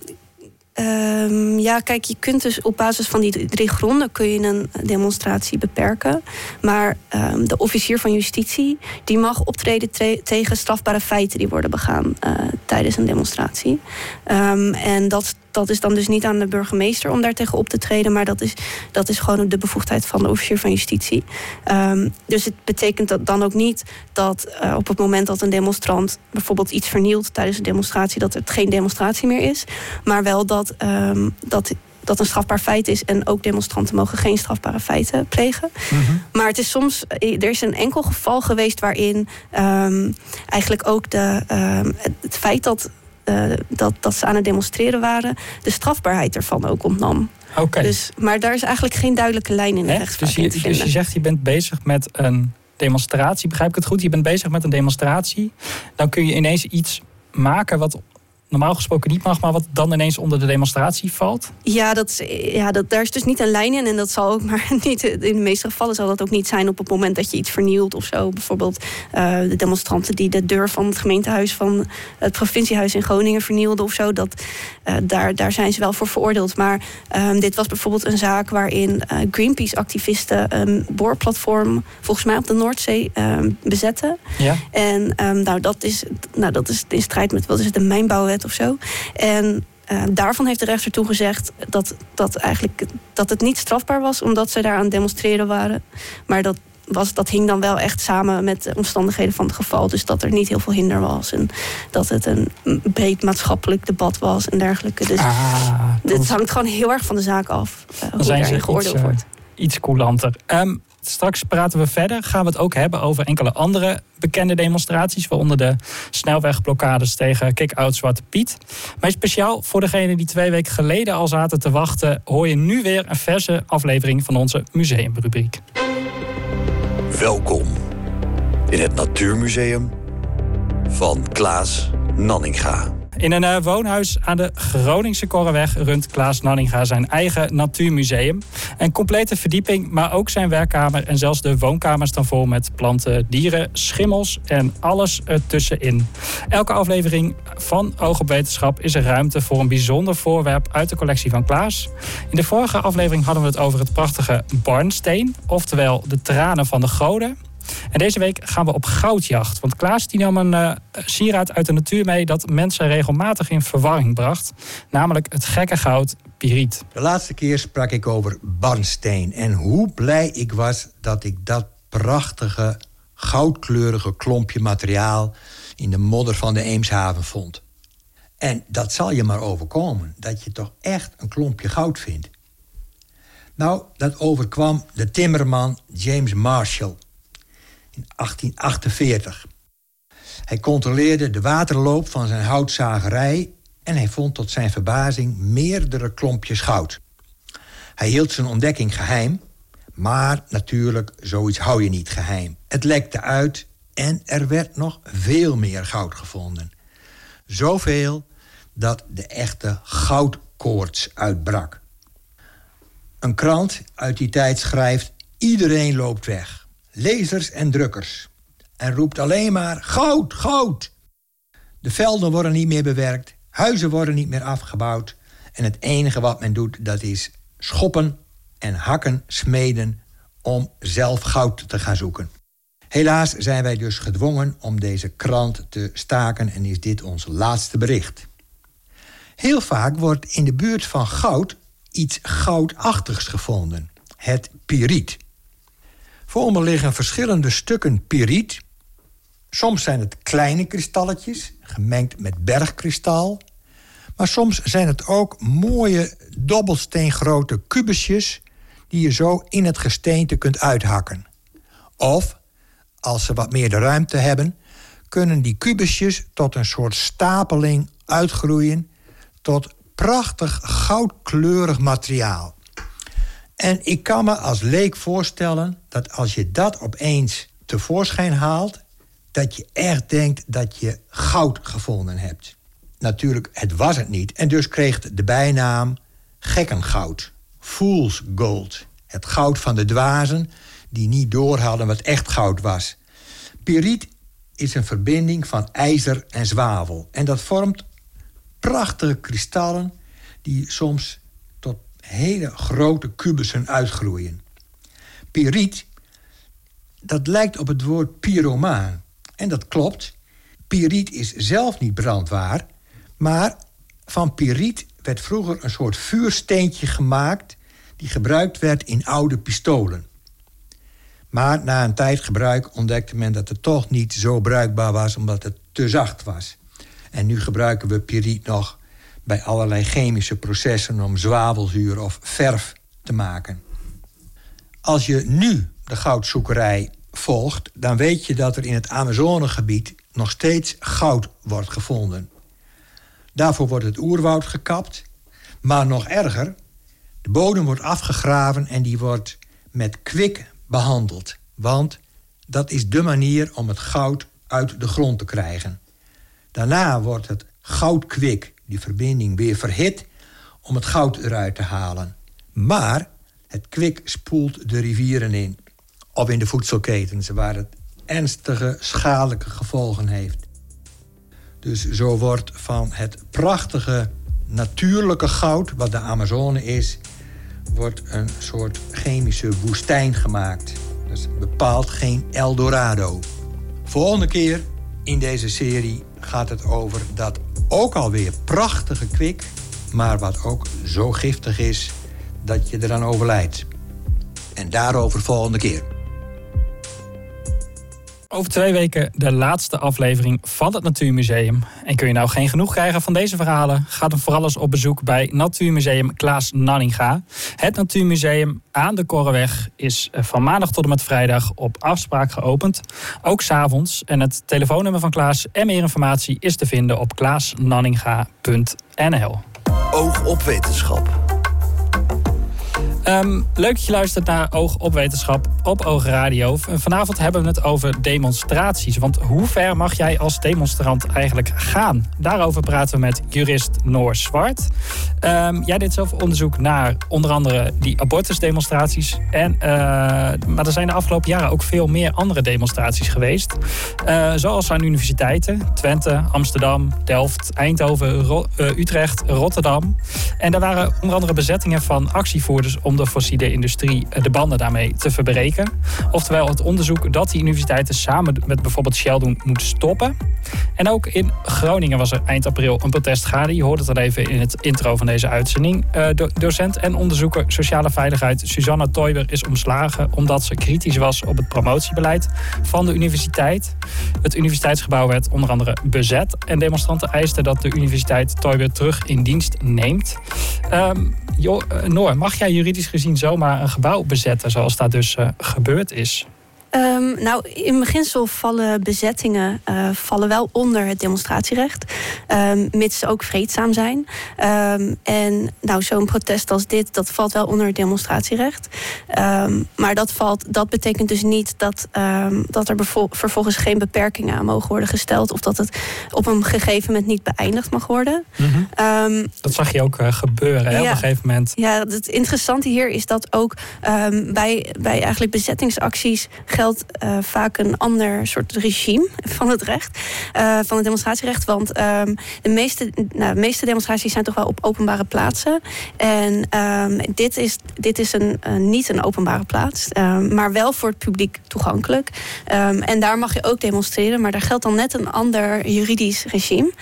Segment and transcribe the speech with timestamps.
[0.74, 4.70] um, ja, kijk, je kunt dus op basis van die drie gronden kun je een
[4.82, 6.22] demonstratie beperken.
[6.60, 9.90] Maar um, de officier van justitie die mag optreden
[10.22, 12.32] tegen strafbare feiten die worden begaan uh,
[12.64, 13.80] tijdens een demonstratie.
[14.24, 17.78] en dat dat is dan dus niet aan de burgemeester om daar tegen op te
[17.78, 18.54] treden, maar dat is,
[18.90, 21.24] dat is gewoon de bevoegdheid van de officier van justitie.
[21.64, 25.50] Ehm, dus het betekent dat dan ook niet dat uh, op het moment dat een
[25.50, 29.64] demonstrant bijvoorbeeld iets vernielt tijdens een demonstratie, dat het geen demonstratie meer is.
[30.04, 31.72] Maar wel dat, um, dat
[32.04, 33.04] dat een strafbaar feit is.
[33.04, 35.70] En ook demonstranten mogen geen strafbare feiten plegen.
[35.90, 36.12] Mhm.
[36.32, 40.14] Maar het is soms, er is een enkel geval geweest waarin um,
[40.46, 42.90] eigenlijk ook de, um, het feit dat,
[43.24, 47.30] uh, dat, dat ze aan het demonstreren waren, de strafbaarheid ervan ook ontnam.
[47.56, 47.82] Oké.
[47.82, 50.34] Dus, maar daar is eigenlijk geen duidelijke lijn in de rechtspraak.
[50.34, 54.02] Dus je, dus je zegt, je bent bezig met een demonstratie, begrijp ik het goed?
[54.02, 55.52] Je bent bezig met een demonstratie.
[55.96, 57.00] Dan kun je ineens iets
[57.32, 58.00] maken wat
[58.52, 61.50] normaal gesproken niet mag, maar wat dan ineens onder de demonstratie valt?
[61.62, 63.86] Ja, dat, ja dat, daar is dus niet een lijn in.
[63.86, 66.68] En dat zal ook maar niet, in de meeste gevallen zal dat ook niet zijn
[66.68, 68.28] op het moment dat je iets vernielt of zo.
[68.28, 68.84] Bijvoorbeeld
[69.14, 71.86] uh, de demonstranten die de deur van het gemeentehuis van
[72.18, 74.12] het provinciehuis in Groningen vernielden of zo.
[74.12, 74.44] Dat,
[75.02, 76.56] daar, daar zijn ze wel voor veroordeeld.
[76.56, 76.80] Maar
[77.16, 82.54] um, dit was bijvoorbeeld een zaak waarin uh, Greenpeace-activisten een boorplatform, volgens mij op de
[82.54, 84.18] Noordzee, um, bezetten.
[84.38, 84.56] Ja.
[84.70, 86.02] En um, nou, dat, is,
[86.34, 88.76] nou, dat is in strijd met wat is het, de mijnbouwwet of zo.
[89.14, 94.00] En uh, daarvan heeft de rechter toen gezegd dat, dat, eigenlijk, dat het niet strafbaar
[94.00, 95.82] was omdat ze daar aan het demonstreren waren.
[96.26, 96.56] Maar dat,
[96.92, 99.88] was, dat hing dan wel echt samen met de omstandigheden van het geval.
[99.88, 101.32] Dus dat er niet heel veel hinder was.
[101.32, 101.48] En
[101.90, 102.48] dat het een
[102.82, 105.06] breed maatschappelijk debat was en dergelijke.
[105.06, 107.84] Dus ah, het hangt gewoon heel erg van de zaak af.
[108.04, 109.26] Uh, hoe daarin geoordeeld iets, wordt.
[109.56, 110.34] Uh, iets coulanter.
[110.46, 112.22] Um, Straks praten we verder.
[112.22, 115.28] Gaan we het ook hebben over enkele andere bekende demonstraties.
[115.28, 115.76] Waaronder de
[116.10, 118.56] snelwegblokkades tegen Kick-Out Zwarte Piet.
[119.00, 122.22] Maar speciaal voor degenen die twee weken geleden al zaten te wachten...
[122.24, 125.60] hoor je nu weer een verse aflevering van onze museumrubriek.
[127.18, 127.66] Welkom
[128.68, 129.90] in het Natuurmuseum
[130.88, 133.01] van Klaas Nanninga.
[133.16, 138.38] In een uh, woonhuis aan de Groningse Korreweg runt Klaas Nanninga zijn eigen natuurmuseum.
[138.78, 143.26] Een complete verdieping, maar ook zijn werkkamer en zelfs de woonkamer staan vol met planten,
[143.28, 146.06] dieren, schimmels en alles ertussenin.
[146.48, 151.30] Elke aflevering van Oog Wetenschap is er ruimte voor een bijzonder voorwerp uit de collectie
[151.30, 151.88] van Klaas.
[152.30, 156.80] In de vorige aflevering hadden we het over het prachtige barnsteen, oftewel de tranen van
[156.80, 157.36] de goden.
[157.90, 159.60] En deze week gaan we op goudjacht.
[159.60, 163.62] Want Klaas die nam een uh, sieraad uit de natuur mee dat mensen regelmatig in
[163.62, 164.52] verwarring bracht.
[164.90, 166.82] Namelijk het gekke goud piriet.
[166.92, 169.32] De laatste keer sprak ik over barnsteen.
[169.32, 172.80] En hoe blij ik was dat ik dat prachtige
[173.14, 175.34] goudkleurige klompje materiaal
[175.76, 177.62] in de modder van de Eemshaven vond.
[178.38, 182.30] En dat zal je maar overkomen, dat je toch echt een klompje goud vindt.
[183.54, 186.94] Nou, dat overkwam de timmerman James Marshall
[187.94, 189.46] in 1848.
[190.44, 193.50] Hij controleerde de waterloop van zijn houtzagerij
[193.82, 197.00] en hij vond tot zijn verbazing meerdere klompjes goud.
[197.94, 199.40] Hij hield zijn ontdekking geheim,
[199.94, 202.56] maar natuurlijk, zoiets hou je niet geheim.
[202.68, 206.70] Het lekte uit en er werd nog veel meer goud gevonden.
[207.46, 208.26] Zoveel
[208.74, 211.80] dat de echte goudkoorts uitbrak.
[213.18, 216.61] Een krant uit die tijd schrijft: Iedereen loopt weg
[216.92, 218.28] lezers en drukkers.
[218.76, 220.92] En roept alleen maar goud, goud.
[221.80, 225.16] De velden worden niet meer bewerkt, huizen worden niet meer afgebouwd.
[225.52, 228.18] En het enige wat men doet, dat is schoppen
[228.58, 230.00] en hakken, smeden
[230.42, 232.30] om zelf goud te gaan zoeken.
[232.88, 237.78] Helaas zijn wij dus gedwongen om deze krant te staken en is dit ons laatste
[237.78, 238.26] bericht.
[239.36, 241.56] Heel vaak wordt in de buurt van goud
[241.90, 245.16] iets goudachtigs gevonden, het piriet.
[246.32, 248.60] Voor me liggen verschillende stukken piriet.
[249.50, 253.40] Soms zijn het kleine kristalletjes, gemengd met bergkristal.
[254.16, 258.42] Maar soms zijn het ook mooie dobbelsteengrote kubusjes...
[258.88, 261.24] die je zo in het gesteente kunt uithakken.
[261.96, 262.38] Of,
[263.00, 264.56] als ze wat meer de ruimte hebben...
[265.08, 268.90] kunnen die kubusjes tot een soort stapeling uitgroeien...
[269.42, 272.54] tot prachtig goudkleurig materiaal.
[273.62, 278.80] En ik kan me als leek voorstellen dat als je dat opeens tevoorschijn haalt,
[279.30, 282.56] dat je echt denkt dat je goud gevonden hebt.
[282.98, 284.32] Natuurlijk, het was het niet.
[284.32, 285.96] En dus kreeg het de bijnaam
[286.38, 287.32] gekkengoud.
[287.58, 288.86] Fool's gold.
[289.06, 290.50] Het goud van de dwazen
[290.88, 292.96] die niet doorhadden wat echt goud was.
[293.62, 294.08] Piriet
[294.54, 297.08] is een verbinding van ijzer en zwavel.
[297.10, 297.84] En dat vormt
[298.60, 299.92] prachtige kristallen
[300.40, 301.21] die soms
[302.12, 304.40] hele grote kubussen uitgroeien.
[305.30, 305.86] Piriet,
[307.00, 309.02] dat lijkt op het woord pyromaan.
[309.36, 310.16] En dat klopt.
[310.66, 312.66] Piriet is zelf niet brandbaar,
[313.16, 313.56] maar
[314.04, 317.56] van piriet werd vroeger een soort vuursteentje gemaakt
[317.96, 320.06] die gebruikt werd in oude pistolen.
[321.28, 325.42] Maar na een tijd gebruik ontdekte men dat het toch niet zo bruikbaar was omdat
[325.42, 326.56] het te zacht was.
[327.10, 328.78] En nu gebruiken we piriet nog
[329.24, 333.62] bij allerlei chemische processen om zwavelzuur of verf te maken.
[334.80, 340.30] Als je nu de goudzoekerij volgt, dan weet je dat er in het Amazonegebied nog
[340.30, 342.30] steeds goud wordt gevonden.
[343.32, 345.02] Daarvoor wordt het oerwoud gekapt,
[345.60, 346.54] maar nog erger,
[347.22, 349.38] de bodem wordt afgegraven en die wordt
[349.70, 351.36] met kwik behandeld.
[351.54, 351.98] Want
[352.46, 355.80] dat is de manier om het goud uit de grond te krijgen.
[356.50, 360.06] Daarna wordt het goudkwik, die verbinding, weer verhit
[360.60, 362.16] om het goud eruit te halen.
[362.52, 363.08] Maar
[363.46, 365.58] het kwik spoelt de rivieren in
[366.12, 370.46] of in de voedselketens, waar het ernstige schadelijke gevolgen heeft.
[371.58, 374.10] Dus zo wordt van het prachtige
[374.46, 376.98] natuurlijke goud, wat de Amazone is,
[377.74, 380.72] wordt een soort chemische woestijn gemaakt.
[381.08, 383.20] Dus bepaald geen Eldorado.
[383.84, 384.60] Volgende keer
[385.04, 387.38] in deze serie gaat het over dat
[387.72, 389.44] ook alweer prachtige kwik,
[389.92, 391.90] maar wat ook zo giftig is
[392.44, 393.66] dat je eraan overlijdt.
[394.54, 395.91] En daarover volgende keer.
[398.34, 401.62] Over twee weken de laatste aflevering van het Natuurmuseum.
[401.84, 403.84] En kun je nou geen genoeg krijgen van deze verhalen?
[403.88, 407.22] Ga dan vooral eens op bezoek bij Natuurmuseum Klaas Nanninga.
[407.56, 412.32] Het Natuurmuseum aan de Korreweg is eh, van maandag tot en met vrijdag op afspraak
[412.32, 412.80] geopend.
[413.22, 414.04] Ook s'avonds.
[414.04, 419.40] En het telefoonnummer van Klaas en meer informatie is te vinden op klaasnanninga.nl.
[419.90, 421.32] Oog op wetenschap.
[423.02, 426.56] Ehm, leuk dat je luistert naar Oog op Wetenschap op Oog Radio.
[426.56, 428.96] Vanavond hebben we het over demonstraties.
[428.96, 432.06] Want hoe ver mag jij als demonstrant eigenlijk gaan?
[432.18, 434.68] Daarover praten we met jurist Noor Zwart.
[435.20, 439.18] Um, jij deed zelf onderzoek naar onder andere die abortusdemonstraties.
[439.30, 439.60] En, uh,
[440.46, 443.56] maar er zijn de afgelopen jaren ook veel meer andere demonstraties geweest.
[444.08, 445.74] Uh, zoals aan universiteiten.
[445.74, 449.96] Twente, Amsterdam, Delft, Eindhoven, uh, Utrecht, Rotterdam.
[450.38, 455.10] En daar waren onder andere bezettingen van actievoerders de fossiele industrie de banden daarmee te
[455.10, 455.70] verbreken.
[456.10, 460.16] Oftewel het onderzoek dat die universiteiten samen met bijvoorbeeld Shell doen moet stoppen.
[460.74, 463.54] En ook in Groningen was er eind april een protest gaande.
[463.54, 465.84] Je hoort het al even in het intro van deze uitzending.
[465.96, 471.36] Uh, docent en onderzoeker sociale veiligheid Susanna Toiber is omslagen omdat ze kritisch was op
[471.36, 472.28] het promotiebeleid
[472.62, 473.76] van de universiteit.
[474.22, 479.22] Het universiteitsgebouw werd onder andere bezet en demonstranten eisten dat de universiteit Toiber terug in
[479.22, 480.16] dienst neemt.
[480.72, 481.14] Um,
[481.86, 486.26] Noor, mag jij juridisch gezien zomaar een gebouw bezetten zoals dat dus uh, gebeurd is?
[486.76, 491.92] Um, nou, in beginsel vallen bezettingen uh, vallen wel onder het demonstratierecht,
[492.28, 493.96] um, mits ze ook vreedzaam zijn.
[493.98, 498.68] Um, en nou, zo'n protest als dit, dat valt wel onder het demonstratierecht.
[499.76, 501.88] maar dat, valt, dat betekent dus niet dat,
[502.46, 502.76] dat er
[503.10, 505.78] vervolgens geen beperkingen aan mogen worden gesteld of dat het
[506.10, 508.24] op een gegeven moment niet beëindigd mag worden.
[508.36, 509.26] Mm -hmm.
[509.40, 511.52] dat zag je ook uh, gebeuren ja, op een gegeven moment.
[511.54, 513.54] Ja, het interessante hier is dat ook
[514.32, 519.98] bij, bij eigenlijk bezettingsacties geldt uh, vaak een ander soort regime van het recht,
[520.36, 521.44] uh, van het demonstratierecht.
[521.44, 525.60] Want um, de, meeste, nou, de meeste demonstraties zijn toch wel op openbare plaatsen.
[525.96, 530.72] En um, dit is, dit is een, uh, niet een openbare plaats, um, maar wel
[530.72, 532.08] voor het publiek toegankelijk.
[532.44, 536.72] en daar mag je ook demonstreren, maar daar geldt dan net een ander juridisch regime.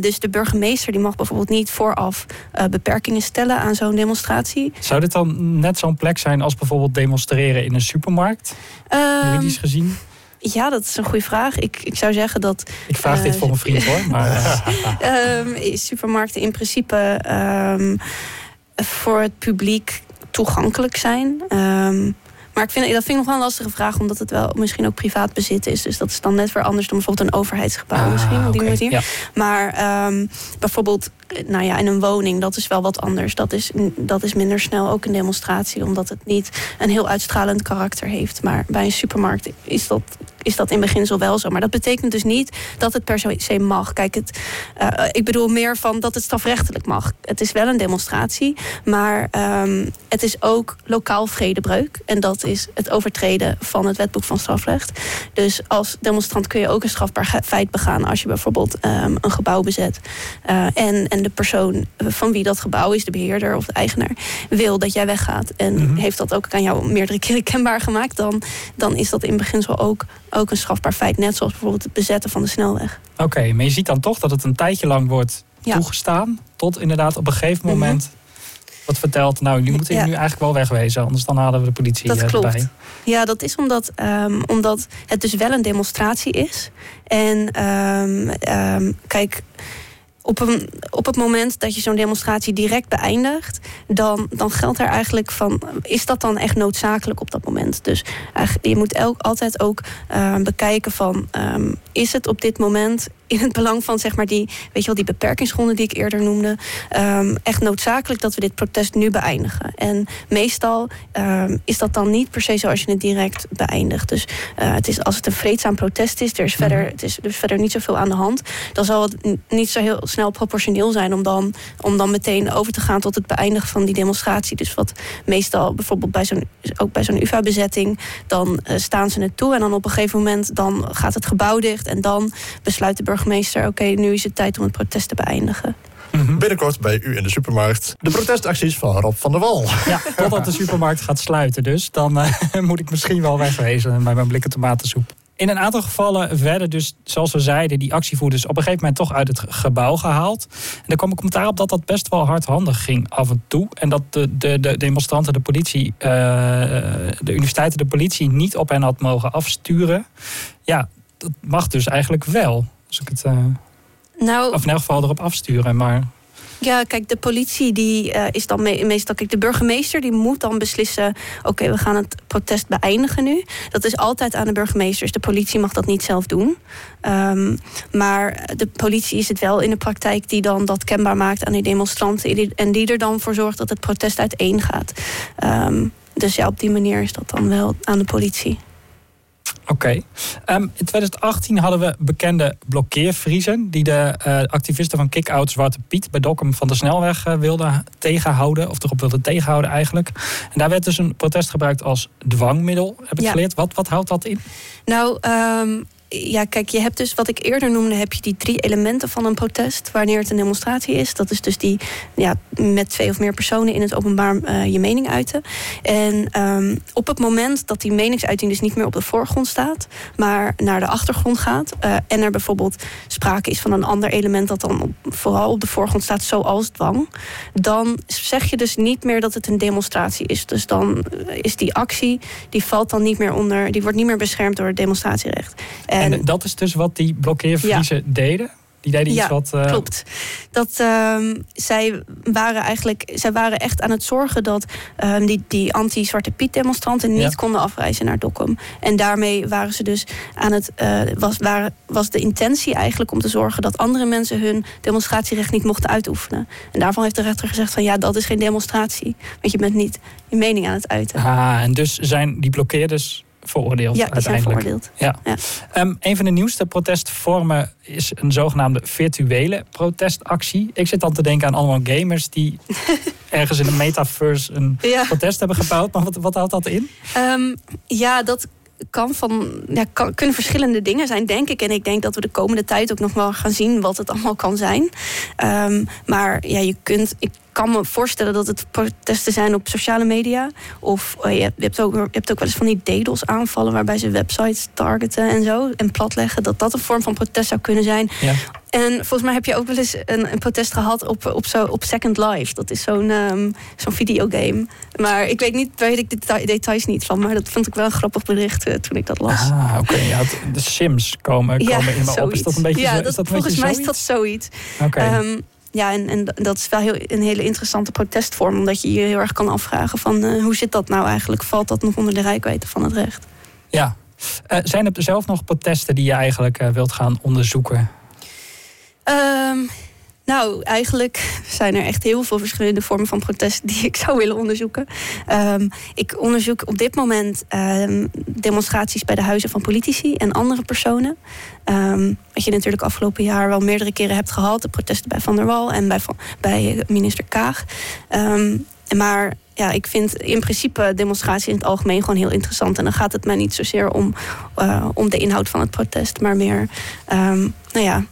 [0.00, 2.26] dus de burgemeester die mag bijvoorbeeld niet vooraf
[2.70, 4.72] beperkingen stellen aan zo'n demonstratie.
[4.78, 8.54] Zou dit dan net zo'n plek zijn als bijvoorbeeld demonstreren in een supermarkt?
[9.24, 9.96] Juridisch gezien?
[10.38, 11.58] Ja, dat is een goede vraag.
[11.58, 12.70] Ik, ik zou zeggen dat.
[12.86, 14.06] Ik vraag uh, dit voor een vriend hoor.
[14.08, 14.62] Maar,
[15.46, 17.20] um, supermarkten in principe
[17.78, 17.96] um,
[18.76, 21.42] voor het publiek toegankelijk zijn.
[21.48, 22.16] Um,
[22.60, 24.86] maar ik vind, dat vind ik nog wel een lastige vraag, omdat het wel misschien
[24.86, 25.82] ook privaat bezit is.
[25.82, 28.50] Dus dat is dan net weer anders dan bijvoorbeeld een overheidsgebouw ah, misschien.
[28.50, 28.72] Die okay.
[28.72, 28.90] manier.
[28.90, 29.00] Ja.
[29.34, 31.10] Maar um, bijvoorbeeld
[31.46, 33.34] nou ja, in een woning, dat is wel wat anders.
[33.34, 37.62] Dat is, dat is minder snel ook een demonstratie, omdat het niet een heel uitstralend
[37.62, 38.42] karakter heeft.
[38.42, 40.02] Maar bij een supermarkt is dat,
[40.42, 41.48] is dat in beginsel wel zo.
[41.48, 43.92] Maar dat betekent dus niet dat het per se mag.
[43.92, 44.40] Kijk, het,
[44.82, 47.12] uh, ik bedoel meer van dat het strafrechtelijk mag.
[47.20, 49.28] Het is wel een demonstratie, maar
[49.62, 52.00] um, het is ook lokaal vredebreuk.
[52.04, 55.00] En dat is het overtreden van het wetboek van strafrecht.
[55.32, 59.30] Dus als demonstrant kun je ook een strafbaar feit begaan als je bijvoorbeeld um, een
[59.30, 60.00] gebouw bezet.
[60.50, 64.16] Uh, en, en de persoon van wie dat gebouw is, de beheerder of de eigenaar,
[64.48, 65.50] wil dat jij weggaat.
[65.56, 65.96] En mm -hmm.
[65.96, 68.42] heeft dat ook aan jou meerdere keren kenbaar gemaakt, dan,
[68.74, 71.18] dan is dat in beginsel ook, ook een strafbaar feit.
[71.18, 73.00] Net zoals bijvoorbeeld het bezetten van de snelweg.
[73.12, 75.74] Oké, okay, maar je ziet dan toch dat het een tijdje lang wordt ja.
[75.74, 76.38] toegestaan.
[76.56, 77.78] Tot inderdaad op een gegeven mhm.
[77.78, 78.10] moment
[78.90, 80.04] wat vertelt, nou, jullie moeten ja.
[80.04, 82.44] nu eigenlijk wel wegwezen, anders dan halen we de politie dat eh, klopt.
[82.44, 82.68] erbij.
[83.04, 86.70] Ja, dat is omdat, um, omdat het dus wel een demonstratie is.
[87.06, 89.42] En um, kijk,
[90.22, 90.58] op,
[90.90, 95.60] op het moment dat je zo'n demonstratie direct beëindigt, dan, dan geldt er eigenlijk van:
[95.82, 97.84] is dat dan echt noodzakelijk op dat moment?
[97.84, 98.04] Dus
[98.62, 99.80] je moet elk, altijd ook
[100.12, 104.26] uh, bekijken van: um, is het op dit moment in het belang van zeg maar
[104.26, 106.58] die, weet je wel, die beperkingsgronden die ik eerder noemde,
[106.96, 109.72] um, echt noodzakelijk dat we dit protest nu beëindigen.
[109.74, 114.08] En meestal um, is dat dan niet per se zoals je het direct beëindigt.
[114.08, 114.24] Dus
[114.58, 116.90] uh, het is als het een vreedzaam protest is, er is verder, mhm.
[116.90, 119.16] het is dus verder niet zoveel aan de hand, dan zal het
[119.48, 123.14] niet zo heel snel proportioneel zijn om dan, om dan meteen over te gaan tot
[123.14, 124.56] het beëindigen van die demonstratie.
[124.56, 124.92] Dus wat
[125.24, 129.60] meestal bijvoorbeeld bij zo'n, ook bij zo'n UvA-bezetting, dan uh, staan ze het toe en
[129.60, 133.19] dan op een gegeven moment dan gaat het gebouw dicht en dan besluit de burger
[133.24, 135.74] burgemeester: oké, nu is het tijd om het protest te beëindigen.
[136.12, 136.38] Mhm.
[136.38, 139.64] Binnenkort bij u in de supermarkt de protestacties van Rob van der Wal.
[139.86, 141.90] Ja, totdat de supermarkt gaat sluiten dus.
[141.90, 145.12] Dan uh, moet ik misschien wel wegwezen bij mijn blikken tomatensoep.
[145.36, 148.96] In een aantal gevallen werden dus, zoals we zeiden, die actievoerders op een gegeven moment
[148.96, 150.46] toch uit het gebouw gehaald.
[150.76, 153.68] En er kwam een commentaar op dat dat best wel hardhandig ging af en toe.
[153.74, 156.08] En dat de, de, de demonstranten de politie, uh,
[157.20, 160.06] de universiteiten de politie niet op hen had mogen afsturen.
[160.62, 162.66] Ja, dat mag dus eigenlijk wel.
[162.90, 163.22] Als ik het.
[163.26, 163.44] Uh,
[164.18, 165.76] nou, of in elk geval erop afsturen.
[165.76, 166.06] Maar
[166.60, 169.14] ja, kijk, de politie die uh, is dan me meestal.
[169.14, 171.14] Kijk, de burgemeester die moet dan beslissen.
[171.42, 173.44] Oké, we gaan het protest beëindigen nu.
[173.68, 175.12] Dat is altijd aan de burgemeesters.
[175.12, 176.56] De politie mag dat niet zelf doen.
[177.02, 177.58] Um,
[177.92, 181.52] maar de politie is het wel in de praktijk die dan dat kenbaar maakt aan
[181.52, 182.52] die demonstranten.
[182.54, 184.92] En die er dan voor zorgt dat het protest uiteen gaat.
[185.44, 188.58] Um, dus ja, op die manier is dat dan wel aan de politie.
[189.70, 190.00] Oké.
[190.44, 193.70] Ehm, in 2018 hadden we bekende blokkeervriezen...
[193.70, 196.10] die de uh, activisten van Kick-Out Zwarte Piet...
[196.10, 198.70] bij Dokkum van de snelweg uh, wilden tegenhouden.
[198.70, 200.10] Of erop wilden tegenhouden eigenlijk.
[200.42, 203.54] En daar werd dus een protest gebruikt als dwangmiddel, heb ik geleerd.
[203.54, 204.40] Wat, wat houdt dat in?
[204.84, 208.58] Nou, um, ja, kijk, je hebt dus wat ik eerder noemde, heb je die drie
[208.58, 211.14] elementen van een protest wanneer het een demonstratie is.
[211.14, 211.78] Dat is dus die
[212.16, 215.42] ja, met twee of meer personen in het openbaar uh, je mening uiten.
[215.82, 219.86] En um, op het moment dat die meningsuiting dus niet meer op de voorgrond staat,
[220.16, 221.72] maar naar de achtergrond gaat.
[221.84, 225.66] Uh, en er bijvoorbeeld sprake is van een ander element dat dan vooral op de
[225.66, 227.08] voorgrond staat, zoals dwang.
[227.52, 230.46] Dan zeg je dus niet meer dat het een demonstratie is.
[230.46, 231.04] Dus dan
[231.40, 234.66] is die actie, die valt dan niet meer onder, die wordt niet meer beschermd door
[234.66, 235.62] het demonstratierecht.
[236.00, 238.50] En, dat is dus wat die blokkeervriezen deden?
[238.80, 239.50] Die deden iets ja, wat.
[239.54, 239.64] Uh...
[239.64, 240.04] Klopt.
[240.50, 241.16] Dat uh,
[241.52, 243.10] zij waren eigenlijk.
[243.14, 244.64] Zij waren echt aan het zorgen dat
[245.04, 248.58] uh, die, die anti-Zwarte Piet-demonstranten niet konden afreizen naar Dokkum.
[248.80, 250.72] En daarmee waren ze dus aan het.
[250.74, 255.52] Eh, was, waren, was de intentie eigenlijk om te zorgen dat andere mensen hun demonstratierecht
[255.52, 256.48] niet mochten uitoefenen.
[256.72, 259.16] En daarvan heeft de rechter gezegd: van ja, dat is geen demonstratie.
[259.40, 259.98] Want je bent niet
[260.28, 261.20] je mening aan het uiten.
[261.20, 263.96] Ah, en dus zijn die blokkeerders veroordeeld.
[263.96, 264.90] Ja, zijn veroordeeld.
[264.94, 265.16] Ja.
[265.24, 265.36] ja.
[265.76, 270.70] Um, een van de nieuwste protestvormen is een zogenaamde virtuele protestactie.
[270.72, 272.58] Ik zit dan te denken aan allemaal gamers die
[273.30, 275.92] ergens in de metaverse een protest hebben gebouwd.
[275.92, 276.90] Maar wat, wat houdt dat in?
[277.16, 278.46] Um, ja, dat
[278.90, 281.62] kan van, ja, kan, kunnen verschillende dingen zijn, denk ik.
[281.62, 284.10] En ik denk dat we de komende tijd ook nog wel gaan zien wat het
[284.10, 284.90] allemaal kan zijn.
[285.44, 287.14] Um, maar ja, je kunt.
[287.18, 290.50] Ik kan me voorstellen dat het protesten zijn op sociale media.
[290.80, 293.98] Of uh, je, hebt ook, je hebt ook wel eens van die DDoS aanvallen waarbij
[293.98, 296.42] ze websites targeten en zo en platleggen.
[296.42, 298.10] Dat dat een vorm van protest zou kunnen zijn.
[298.20, 298.34] Ja.
[298.70, 301.64] En volgens mij heb je ook wel eens een, een protest gehad op, op, zo,
[301.64, 302.54] op Second Life.
[302.54, 304.66] Dat is zo'n um, zo'n videogame.
[304.96, 307.18] Maar ik weet niet, weet ik de details niet van.
[307.18, 309.40] Maar dat vond ik wel een grappig bericht uh, toen ik dat las.
[309.40, 309.92] Ah, oké.
[309.92, 310.06] Okay.
[310.06, 310.20] Ja,
[310.52, 312.32] de Sims komen, komen ja, in me op.
[312.32, 314.48] Is dat een beetje ja, dat, dat volgens mij is dat zoiets.
[314.80, 314.84] Oké.
[314.84, 315.18] Okay.
[315.18, 315.40] Um,
[315.70, 318.58] ja, en, en dat is wel heel, een hele interessante protestvorm.
[318.58, 321.42] Omdat je je heel erg kan afvragen van uh, hoe zit dat nou eigenlijk?
[321.42, 323.26] Valt dat nog onder de rijkwijde van het recht?
[323.68, 323.96] Ja.
[324.48, 327.90] Uh, zijn er zelf nog protesten die je eigenlijk uh, wilt gaan onderzoeken?
[329.04, 329.70] Um,
[330.30, 334.36] nou, eigenlijk zijn er echt heel veel verschillende vormen van protest die ik zou willen
[334.36, 334.86] onderzoeken.
[335.32, 340.62] Um, ik onderzoek op dit moment um, demonstraties bij de huizen van politici en andere
[340.62, 341.16] personen.
[341.64, 344.62] Um, wat je natuurlijk afgelopen jaar wel meerdere keren hebt gehad.
[344.62, 346.00] De protesten bij Van der Wal en bij,
[346.40, 347.64] bij minister Kaag.
[348.96, 352.78] maar ja, ik vind in principe demonstraties in het algemeen gewoon heel interessant.
[352.78, 354.14] En dan gaat het mij niet zozeer om,
[354.58, 356.68] uh, om de inhoud van het protest, maar meer,
[357.08, 358.04] nou ja,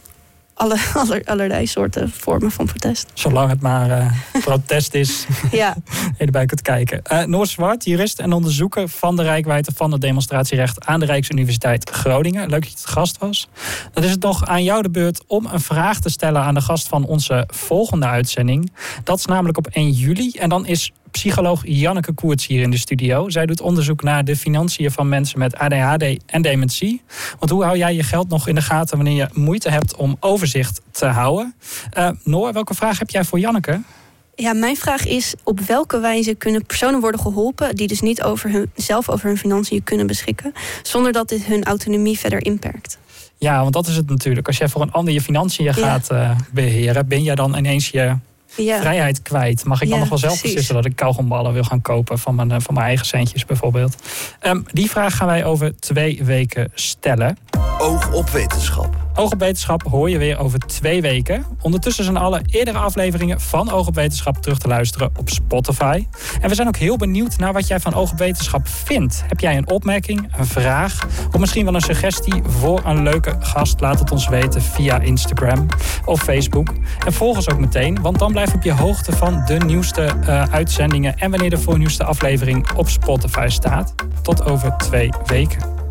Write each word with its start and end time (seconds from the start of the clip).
alle, 0.58 0.76
aller, 0.94 1.22
allerlei 1.24 1.66
soorten 1.66 2.10
vormen 2.10 2.50
van 2.50 2.66
protest. 2.66 3.10
Zolang 3.14 3.50
het 3.50 3.60
maar 3.60 3.88
uh, 3.88 4.12
protest 4.44 4.94
is. 4.94 5.26
ja. 5.50 5.76
erbij 6.18 6.46
kunt 6.46 6.62
kijken. 6.62 7.02
Uh, 7.12 7.22
Noor 7.24 7.46
Zwart, 7.46 7.84
jurist 7.84 8.18
en 8.18 8.32
onderzoeker 8.32 8.88
van 8.88 9.16
de 9.16 9.22
rijkwijde 9.22 9.70
van 9.74 9.92
het 9.92 10.00
demonstratierecht 10.00 10.86
aan 10.86 11.00
de 11.00 11.06
Rijksuniversiteit 11.06 11.90
Groningen. 11.90 12.48
Leuk 12.48 12.60
dat 12.60 12.70
je 12.70 12.76
het 12.76 12.86
gast 12.86 13.18
was. 13.18 13.48
Dan 13.92 14.04
is 14.04 14.10
het 14.10 14.22
nog 14.22 14.46
aan 14.46 14.64
jou 14.64 14.82
de 14.82 14.90
beurt 14.90 15.24
om 15.26 15.46
een 15.46 15.60
vraag 15.60 16.00
te 16.00 16.10
stellen 16.10 16.42
aan 16.42 16.54
de 16.54 16.60
gast 16.60 16.88
van 16.88 17.04
onze 17.04 17.44
volgende 17.46 18.06
uitzending. 18.06 18.72
Dat 19.04 19.18
is 19.18 19.24
namelijk 19.24 19.58
op 19.58 19.66
1 19.66 19.90
juli. 19.90 20.30
En 20.30 20.48
dan 20.48 20.66
is 20.66 20.92
psycholoog 21.18 21.62
Janneke 21.64 22.12
Koerts 22.12 22.46
hier 22.46 22.62
in 22.62 22.70
de 22.70 22.76
studio. 22.76 23.28
Zij 23.28 23.46
doet 23.46 23.60
onderzoek 23.60 24.02
naar 24.02 24.24
de 24.24 24.36
financiën 24.36 24.90
van 24.90 25.08
mensen 25.08 25.38
met 25.38 25.56
ADHD 25.56 26.04
en 26.26 26.42
dementie. 26.42 27.02
Want 27.38 27.50
hoe 27.50 27.64
hou 27.64 27.76
jij 27.76 27.94
je 27.94 28.02
geld 28.02 28.28
nog 28.28 28.48
in 28.48 28.54
de 28.54 28.60
gaten 28.60 28.96
wanneer 28.96 29.16
je 29.16 29.28
moeite 29.32 29.70
hebt 29.70 29.96
om 29.96 30.16
overzicht 30.20 30.80
te 30.90 31.06
houden? 31.06 31.54
Uh, 31.98 32.10
Noor, 32.24 32.52
welke 32.52 32.74
vraag 32.74 32.98
heb 32.98 33.10
jij 33.10 33.24
voor 33.24 33.38
Janneke? 33.38 33.80
Ja, 34.34 34.52
mijn 34.52 34.76
vraag 34.76 35.06
is: 35.06 35.34
op 35.44 35.60
welke 35.60 36.00
wijze 36.00 36.34
kunnen 36.34 36.66
personen 36.66 37.00
worden 37.00 37.20
geholpen 37.20 37.76
die 37.76 37.88
dus 37.88 38.00
niet 38.00 38.22
over 38.22 38.50
hun, 38.50 38.70
zelf 38.74 39.08
over 39.08 39.26
hun 39.26 39.38
financiën 39.38 39.82
kunnen 39.82 40.06
beschikken, 40.06 40.52
zonder 40.82 41.12
dat 41.12 41.28
dit 41.28 41.44
hun 41.44 41.64
autonomie 41.64 42.18
verder 42.18 42.44
inperkt? 42.44 42.98
Ja, 43.38 43.60
want 43.60 43.72
dat 43.72 43.86
is 43.86 43.96
het 43.96 44.08
natuurlijk. 44.08 44.46
Als 44.46 44.58
jij 44.58 44.68
voor 44.68 44.82
een 44.82 44.92
ander 44.92 45.14
je 45.14 45.20
financiën 45.20 45.74
gaat 45.74 46.12
uh, 46.12 46.30
beheren, 46.52 47.08
ben 47.08 47.22
jij 47.22 47.34
dan 47.34 47.56
ineens 47.56 47.88
je 47.88 48.16
ja. 48.64 48.80
vrijheid 48.80 49.22
kwijt. 49.22 49.64
Mag 49.64 49.82
ik 49.82 49.88
dan 49.88 49.98
nog 49.98 50.08
wel 50.08 50.18
zelf 50.18 50.42
beslissen 50.42 50.74
dat 50.74 50.84
ik 50.84 50.96
kauwgomballen 50.96 51.52
wil 51.52 51.64
gaan 51.64 51.82
kopen 51.82 52.18
van 52.18 52.34
mijn, 52.34 52.50
eh, 52.50 52.56
van 52.60 52.74
mijn 52.74 52.86
eigen 52.86 53.06
centjes 53.06 53.44
bijvoorbeeld? 53.44 53.96
Um, 54.42 54.64
die 54.72 54.90
vraag 54.90 55.16
gaan 55.16 55.26
wij 55.26 55.44
over 55.44 55.80
twee 55.80 56.24
weken 56.24 56.70
stellen. 56.74 57.38
Oog 57.78 58.12
op 58.12 58.30
wetenschap. 58.30 58.96
Oog 59.14 59.32
op 59.32 59.38
Wetenschap 59.38 59.82
hoor 59.82 60.10
je 60.10 60.18
weer 60.18 60.38
over 60.38 60.58
twee 60.58 61.00
weken. 61.00 61.44
Ondertussen 61.60 62.04
zijn 62.04 62.16
alle 62.16 62.42
eerdere 62.50 62.78
afleveringen 62.78 63.40
van 63.40 63.70
Oog 63.70 63.86
op 63.86 63.94
Wetenschap 63.94 64.36
terug 64.36 64.58
te 64.58 64.68
luisteren 64.68 65.10
op 65.18 65.28
Spotify. 65.28 66.06
En 66.40 66.48
we 66.48 66.54
zijn 66.54 66.68
ook 66.68 66.76
heel 66.76 66.96
benieuwd 66.96 67.38
naar 67.38 67.52
wat 67.52 67.66
jij 67.66 67.80
van 67.80 67.94
Oog 67.94 68.12
op 68.12 68.18
Wetenschap 68.18 68.68
vindt. 68.68 69.22
Heb 69.26 69.40
jij 69.40 69.56
een 69.56 69.70
opmerking, 69.70 70.28
een 70.36 70.46
vraag 70.46 71.06
of 71.32 71.40
misschien 71.40 71.64
wel 71.64 71.74
een 71.74 71.80
suggestie 71.80 72.42
voor 72.46 72.80
een 72.84 73.02
leuke 73.02 73.36
gast? 73.40 73.80
Laat 73.80 73.98
het 73.98 74.10
ons 74.10 74.28
weten 74.28 74.62
via 74.62 75.00
Instagram 75.00 75.66
of 76.04 76.22
Facebook. 76.22 76.72
En 77.06 77.12
volg 77.12 77.36
ons 77.36 77.50
ook 77.50 77.58
meteen, 77.58 78.02
want 78.02 78.18
dan 78.18 78.32
blijf 78.32 78.50
je 78.50 78.56
op 78.56 78.62
je 78.62 78.72
hoogte 78.74 79.12
van 79.12 79.42
de 79.46 79.56
nieuwste 79.56 80.14
uh, 80.20 80.42
uitzendingen 80.42 81.18
en 81.18 81.30
wanneer 81.30 81.50
de 81.50 81.58
voornieuwste 81.58 82.04
aflevering 82.04 82.72
op 82.72 82.88
Spotify 82.88 83.46
staat. 83.48 83.94
Tot 84.22 84.44
over 84.44 84.76
twee 84.76 85.12
weken. 85.26 85.87